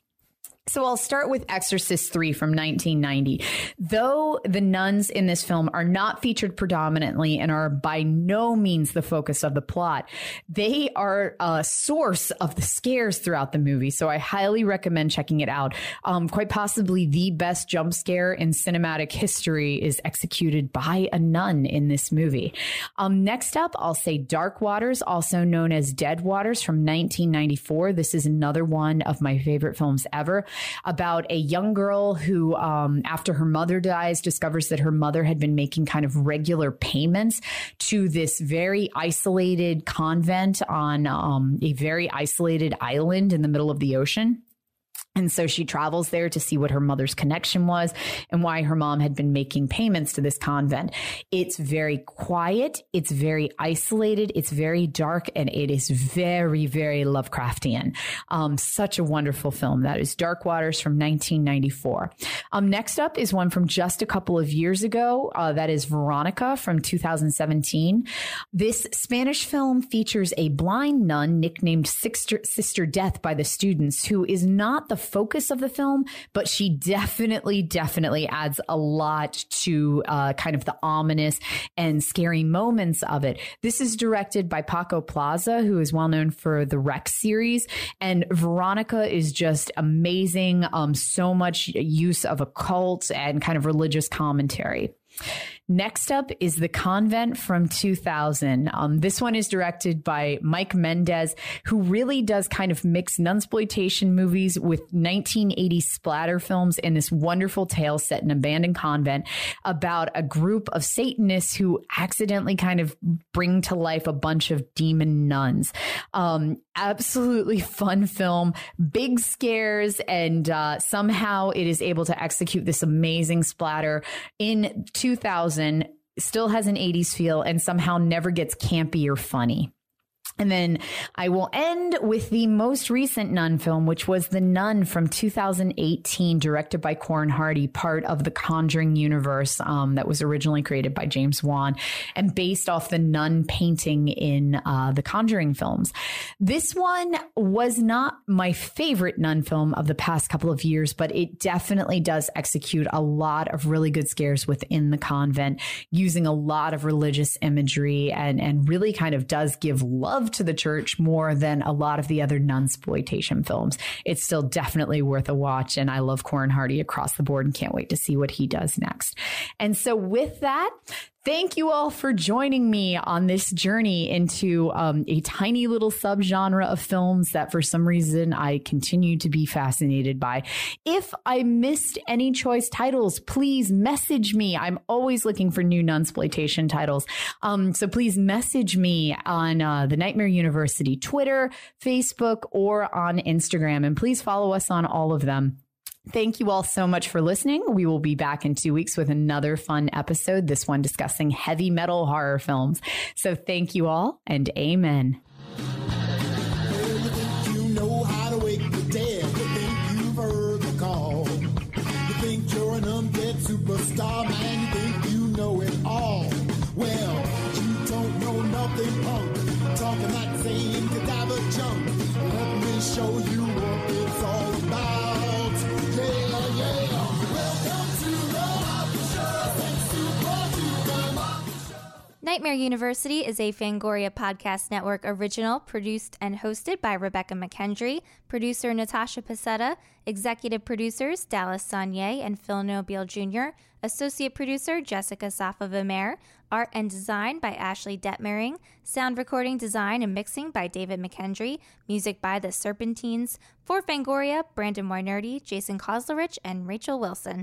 So 0.66 0.86
I'll 0.86 0.96
start 0.96 1.28
with 1.28 1.44
Exorcist 1.50 2.10
3 2.10 2.32
from 2.32 2.48
1990. 2.48 3.44
Though 3.78 4.40
the 4.46 4.62
nuns 4.62 5.10
in 5.10 5.26
this 5.26 5.44
film 5.44 5.68
are 5.74 5.84
not 5.84 6.22
featured 6.22 6.56
predominantly 6.56 7.38
and 7.38 7.52
are 7.52 7.68
by 7.68 8.02
no 8.02 8.56
means 8.56 8.92
the 8.92 9.02
focus 9.02 9.44
of 9.44 9.52
the 9.52 9.60
plot, 9.60 10.08
they 10.48 10.88
are 10.96 11.36
a 11.38 11.62
source 11.64 12.30
of 12.30 12.54
the 12.54 12.62
scares 12.62 13.18
throughout 13.18 13.52
the 13.52 13.58
movie. 13.58 13.90
So 13.90 14.08
I 14.08 14.16
highly 14.16 14.64
recommend 14.64 15.10
checking 15.10 15.40
it 15.40 15.50
out. 15.50 15.74
Um, 16.02 16.30
quite 16.30 16.48
possibly 16.48 17.04
the 17.04 17.30
best 17.30 17.68
jump 17.68 17.92
scare 17.92 18.32
in 18.32 18.52
cinematic 18.52 19.12
history 19.12 19.74
is 19.74 20.00
executed 20.02 20.72
by 20.72 21.10
a 21.12 21.18
nun 21.18 21.66
in 21.66 21.88
this 21.88 22.10
movie. 22.10 22.54
Um, 22.96 23.22
next 23.22 23.58
up, 23.58 23.74
I'll 23.78 23.94
say 23.94 24.16
Dark 24.16 24.62
Waters, 24.62 25.02
also 25.02 25.44
known 25.44 25.72
as 25.72 25.92
Dead 25.92 26.22
Waters 26.22 26.62
from 26.62 26.76
1994. 26.86 27.92
This 27.92 28.14
is 28.14 28.24
another 28.24 28.64
one 28.64 29.02
of 29.02 29.20
my 29.20 29.38
favorite 29.38 29.76
films 29.76 30.06
ever 30.10 30.46
about 30.84 31.26
a 31.30 31.36
young 31.36 31.74
girl 31.74 32.14
who, 32.14 32.54
um, 32.54 33.02
after 33.04 33.32
her 33.34 33.44
mother 33.44 33.80
dies, 33.80 34.20
discovers 34.20 34.68
that 34.68 34.80
her 34.80 34.92
mother 34.92 35.24
had 35.24 35.38
been 35.38 35.54
making 35.54 35.86
kind 35.86 36.04
of 36.04 36.16
regular 36.16 36.70
payments 36.70 37.40
to 37.78 38.08
this 38.08 38.40
very 38.40 38.90
isolated 38.94 39.86
convent 39.86 40.62
on 40.68 41.06
um, 41.06 41.58
a 41.62 41.72
very 41.72 42.10
isolated 42.10 42.74
island 42.80 43.32
in 43.32 43.42
the 43.42 43.48
middle 43.48 43.70
of 43.70 43.80
the 43.80 43.96
ocean. 43.96 44.42
And 45.16 45.30
so 45.30 45.46
she 45.46 45.64
travels 45.64 46.08
there 46.08 46.28
to 46.28 46.40
see 46.40 46.58
what 46.58 46.72
her 46.72 46.80
mother's 46.80 47.14
connection 47.14 47.68
was 47.68 47.94
and 48.30 48.42
why 48.42 48.62
her 48.62 48.74
mom 48.74 48.98
had 48.98 49.14
been 49.14 49.32
making 49.32 49.68
payments 49.68 50.14
to 50.14 50.20
this 50.20 50.36
convent. 50.36 50.90
It's 51.30 51.56
very 51.56 51.98
quiet. 51.98 52.82
It's 52.92 53.12
very 53.12 53.50
isolated. 53.60 54.32
It's 54.34 54.50
very 54.50 54.88
dark 54.88 55.28
and 55.36 55.48
it 55.50 55.70
is 55.70 55.88
very, 55.88 56.66
very 56.66 57.04
Lovecraftian. 57.04 57.96
Um, 58.28 58.58
such 58.58 58.98
a 58.98 59.04
wonderful 59.04 59.52
film. 59.52 59.82
That 59.82 60.00
is 60.00 60.16
Dark 60.16 60.44
Waters 60.44 60.80
from 60.80 60.98
1994. 60.98 62.10
Um, 62.50 62.68
next 62.68 62.98
up 62.98 63.16
is 63.16 63.32
one 63.32 63.50
from 63.50 63.68
just 63.68 64.02
a 64.02 64.06
couple 64.06 64.36
of 64.36 64.52
years 64.52 64.82
ago. 64.82 65.30
Uh, 65.36 65.52
that 65.52 65.70
is 65.70 65.84
Veronica 65.84 66.56
from 66.56 66.80
2017. 66.80 68.04
This 68.52 68.88
Spanish 68.92 69.44
film 69.44 69.80
features 69.80 70.34
a 70.36 70.48
blind 70.48 71.06
nun 71.06 71.38
nicknamed 71.38 71.86
Sister, 71.86 72.40
Sister 72.42 72.84
Death 72.84 73.22
by 73.22 73.34
the 73.34 73.44
students 73.44 74.04
who 74.04 74.24
is 74.24 74.44
not 74.44 74.88
the 74.88 75.03
focus 75.04 75.50
of 75.50 75.60
the 75.60 75.68
film, 75.68 76.04
but 76.32 76.48
she 76.48 76.70
definitely, 76.70 77.62
definitely 77.62 78.26
adds 78.28 78.60
a 78.68 78.76
lot 78.76 79.44
to 79.50 80.02
uh, 80.06 80.32
kind 80.34 80.56
of 80.56 80.64
the 80.64 80.76
ominous 80.82 81.38
and 81.76 82.02
scary 82.02 82.44
moments 82.44 83.02
of 83.02 83.24
it. 83.24 83.38
This 83.62 83.80
is 83.80 83.96
directed 83.96 84.48
by 84.48 84.62
Paco 84.62 85.00
Plaza, 85.00 85.62
who 85.62 85.78
is 85.80 85.92
well 85.92 86.08
known 86.08 86.30
for 86.30 86.64
the 86.64 86.78
Rec 86.78 87.08
series, 87.08 87.66
and 88.00 88.24
Veronica 88.30 89.12
is 89.12 89.32
just 89.32 89.70
amazing. 89.76 90.64
Um, 90.72 90.94
so 90.94 91.34
much 91.34 91.68
use 91.68 92.24
of 92.24 92.40
occult 92.40 93.10
and 93.10 93.40
kind 93.40 93.56
of 93.56 93.66
religious 93.66 94.08
commentary. 94.08 94.94
Next 95.66 96.12
up 96.12 96.30
is 96.40 96.56
The 96.56 96.68
Convent 96.68 97.38
from 97.38 97.68
2000. 97.68 98.68
Um, 98.74 99.00
this 99.00 99.18
one 99.22 99.34
is 99.34 99.48
directed 99.48 100.04
by 100.04 100.38
Mike 100.42 100.74
Mendez, 100.74 101.34
who 101.64 101.80
really 101.80 102.20
does 102.20 102.48
kind 102.48 102.70
of 102.70 102.84
mix 102.84 103.16
nunsploitation 103.16 104.08
movies 104.08 104.60
with 104.60 104.92
1980s 104.92 105.84
splatter 105.84 106.38
films 106.38 106.76
in 106.76 106.92
this 106.92 107.10
wonderful 107.10 107.64
tale 107.64 107.98
set 107.98 108.22
in 108.22 108.30
an 108.30 108.36
abandoned 108.36 108.74
convent 108.74 109.26
about 109.64 110.10
a 110.14 110.22
group 110.22 110.68
of 110.68 110.84
Satanists 110.84 111.54
who 111.54 111.82
accidentally 111.96 112.56
kind 112.56 112.78
of 112.78 112.94
bring 113.32 113.62
to 113.62 113.74
life 113.74 114.06
a 114.06 114.12
bunch 114.12 114.50
of 114.50 114.74
demon 114.74 115.28
nuns. 115.28 115.72
Um, 116.12 116.58
absolutely 116.76 117.60
fun 117.60 118.06
film, 118.06 118.52
big 118.92 119.18
scares, 119.18 119.98
and 120.00 120.50
uh, 120.50 120.78
somehow 120.78 121.50
it 121.50 121.66
is 121.66 121.80
able 121.80 122.04
to 122.04 122.22
execute 122.22 122.66
this 122.66 122.82
amazing 122.82 123.44
splatter 123.44 124.02
in 124.38 124.84
2000 124.92 125.53
still 126.18 126.48
has 126.48 126.66
an 126.66 126.76
80s 126.76 127.14
feel 127.14 127.42
and 127.42 127.60
somehow 127.60 127.98
never 127.98 128.30
gets 128.30 128.54
campy 128.54 129.08
or 129.08 129.16
funny. 129.16 129.73
And 130.36 130.50
then 130.50 130.78
I 131.14 131.28
will 131.28 131.48
end 131.52 131.96
with 132.02 132.30
the 132.30 132.48
most 132.48 132.90
recent 132.90 133.30
Nun 133.30 133.58
film, 133.58 133.86
which 133.86 134.08
was 134.08 134.28
The 134.28 134.40
Nun 134.40 134.84
from 134.84 135.06
2018, 135.06 136.40
directed 136.40 136.80
by 136.80 136.94
Corin 136.94 137.28
Hardy, 137.28 137.68
part 137.68 138.04
of 138.04 138.24
the 138.24 138.32
Conjuring 138.32 138.96
universe 138.96 139.60
um, 139.60 139.94
that 139.94 140.08
was 140.08 140.22
originally 140.22 140.62
created 140.62 140.92
by 140.92 141.06
James 141.06 141.42
Wan 141.42 141.76
and 142.16 142.34
based 142.34 142.68
off 142.68 142.88
the 142.88 142.98
Nun 142.98 143.44
painting 143.44 144.08
in 144.08 144.56
uh, 144.66 144.90
the 144.90 145.02
Conjuring 145.02 145.54
films. 145.54 145.92
This 146.40 146.74
one 146.74 147.14
was 147.36 147.78
not 147.78 148.18
my 148.26 148.52
favorite 148.52 149.18
Nun 149.18 149.42
film 149.42 149.72
of 149.74 149.86
the 149.86 149.94
past 149.94 150.30
couple 150.30 150.50
of 150.50 150.64
years, 150.64 150.92
but 150.92 151.14
it 151.14 151.38
definitely 151.38 152.00
does 152.00 152.28
execute 152.34 152.88
a 152.92 153.00
lot 153.00 153.54
of 153.54 153.66
really 153.66 153.92
good 153.92 154.08
scares 154.08 154.48
within 154.48 154.90
the 154.90 154.98
convent, 154.98 155.60
using 155.92 156.26
a 156.26 156.32
lot 156.32 156.74
of 156.74 156.84
religious 156.84 157.38
imagery 157.40 158.10
and, 158.10 158.40
and 158.40 158.68
really 158.68 158.92
kind 158.92 159.14
of 159.14 159.28
does 159.28 159.54
give 159.56 159.80
love 159.80 160.23
love 160.24 160.30
to 160.30 160.44
the 160.44 160.54
church 160.54 160.98
more 160.98 161.34
than 161.34 161.60
a 161.60 161.70
lot 161.70 161.98
of 161.98 162.08
the 162.08 162.22
other 162.22 162.40
nunsploitation 162.40 163.46
films. 163.46 163.76
It's 164.06 164.24
still 164.24 164.40
definitely 164.40 165.02
worth 165.02 165.28
a 165.28 165.34
watch. 165.34 165.76
And 165.76 165.90
I 165.90 165.98
love 165.98 166.24
Corin 166.24 166.48
Hardy 166.48 166.80
across 166.80 167.12
the 167.12 167.22
board 167.22 167.44
and 167.44 167.54
can't 167.54 167.74
wait 167.74 167.90
to 167.90 167.96
see 167.96 168.16
what 168.16 168.30
he 168.30 168.46
does 168.46 168.78
next. 168.78 169.18
And 169.60 169.76
so 169.76 169.94
with 169.94 170.40
that, 170.40 170.70
Thank 171.24 171.56
you 171.56 171.70
all 171.70 171.88
for 171.88 172.12
joining 172.12 172.70
me 172.70 172.98
on 172.98 173.26
this 173.26 173.50
journey 173.50 174.10
into 174.10 174.70
um, 174.72 175.06
a 175.08 175.22
tiny 175.22 175.68
little 175.68 175.90
subgenre 175.90 176.66
of 176.66 176.78
films 176.78 177.30
that 177.30 177.50
for 177.50 177.62
some 177.62 177.88
reason 177.88 178.34
I 178.34 178.58
continue 178.58 179.16
to 179.16 179.30
be 179.30 179.46
fascinated 179.46 180.20
by. 180.20 180.42
If 180.84 181.14
I 181.24 181.42
missed 181.42 181.98
any 182.06 182.32
choice 182.32 182.68
titles, 182.68 183.20
please 183.20 183.72
message 183.72 184.34
me. 184.34 184.54
I'm 184.54 184.78
always 184.86 185.24
looking 185.24 185.50
for 185.50 185.62
new 185.62 185.82
nunsploitation 185.82 186.68
titles. 186.68 187.06
Um, 187.40 187.72
so 187.72 187.88
please 187.88 188.18
message 188.18 188.76
me 188.76 189.16
on 189.24 189.62
uh, 189.62 189.86
the 189.86 189.96
Nightmare 189.96 190.26
University 190.26 190.98
Twitter, 190.98 191.50
Facebook, 191.82 192.42
or 192.50 192.94
on 192.94 193.18
Instagram. 193.20 193.86
And 193.86 193.96
please 193.96 194.20
follow 194.20 194.52
us 194.52 194.70
on 194.70 194.84
all 194.84 195.14
of 195.14 195.22
them. 195.22 195.56
Thank 196.10 196.38
you 196.38 196.50
all 196.50 196.62
so 196.62 196.86
much 196.86 197.08
for 197.08 197.20
listening. 197.20 197.64
We 197.68 197.86
will 197.86 197.98
be 197.98 198.14
back 198.14 198.44
in 198.44 198.54
two 198.54 198.74
weeks 198.74 198.96
with 198.96 199.10
another 199.10 199.56
fun 199.56 199.90
episode, 199.92 200.46
this 200.46 200.68
one 200.68 200.82
discussing 200.82 201.30
heavy 201.30 201.70
metal 201.70 202.06
horror 202.06 202.38
films. 202.38 202.80
So 203.14 203.34
thank 203.34 203.74
you 203.74 203.86
all 203.86 204.20
and 204.26 204.50
amen. 204.56 205.20
superstar, 213.44 214.28
man, 214.28 214.60
you 214.60 214.66
think 214.74 215.12
you 215.12 215.26
know 215.36 215.60
it 215.60 215.74
all. 215.84 216.26
Well, 216.74 217.14
you 217.54 217.86
don't 217.86 218.18
know 218.20 218.40
nothing, 218.42 219.04
punk. 219.04 219.76
Talking 219.76 220.12
that 220.16 220.38
same 220.40 220.88
cadaver 220.88 221.40
junk. 221.50 221.82
Let 222.34 222.50
me 222.62 222.80
show 222.80 223.18
you 223.30 223.33
Nightmare 232.24 232.54
University 232.54 233.18
is 233.18 233.38
a 233.38 233.52
Fangoria 233.52 234.08
Podcast 234.08 234.70
Network 234.70 235.02
original 235.04 235.60
produced 235.60 236.16
and 236.22 236.38
hosted 236.38 236.80
by 236.80 236.94
Rebekah 236.94 237.34
McKendry, 237.34 238.00
producer 238.28 238.72
Natasha 238.72 239.20
Pasetta, 239.20 239.76
executive 240.06 240.64
producers 240.64 241.26
Dallas 241.26 241.62
Sonnier 241.62 242.24
and 242.24 242.40
Phil 242.40 242.62
Nobile 242.62 243.04
Jr., 243.04 243.48
associate 243.82 244.34
producer 244.34 244.80
Jessica 244.80 245.26
Safavimehr, 245.26 246.16
art 246.50 246.70
and 246.72 246.88
design 246.88 247.40
by 247.40 247.52
Ashley 247.52 247.98
Detmering, 247.98 248.56
sound 248.82 249.18
recording 249.18 249.58
design 249.58 250.00
and 250.00 250.14
mixing 250.14 250.50
by 250.50 250.66
David 250.66 251.02
McKendry, 251.02 251.58
music 251.86 252.22
by 252.22 252.38
The 252.38 252.52
Serpentines, 252.52 253.38
for 253.62 253.82
Fangoria, 253.82 254.44
Brandon 254.54 254.88
Weinерdy, 254.88 255.44
Jason 255.44 255.78
Koslerich, 255.78 256.38
and 256.42 256.66
Rachel 256.66 256.98
Wilson. 256.98 257.42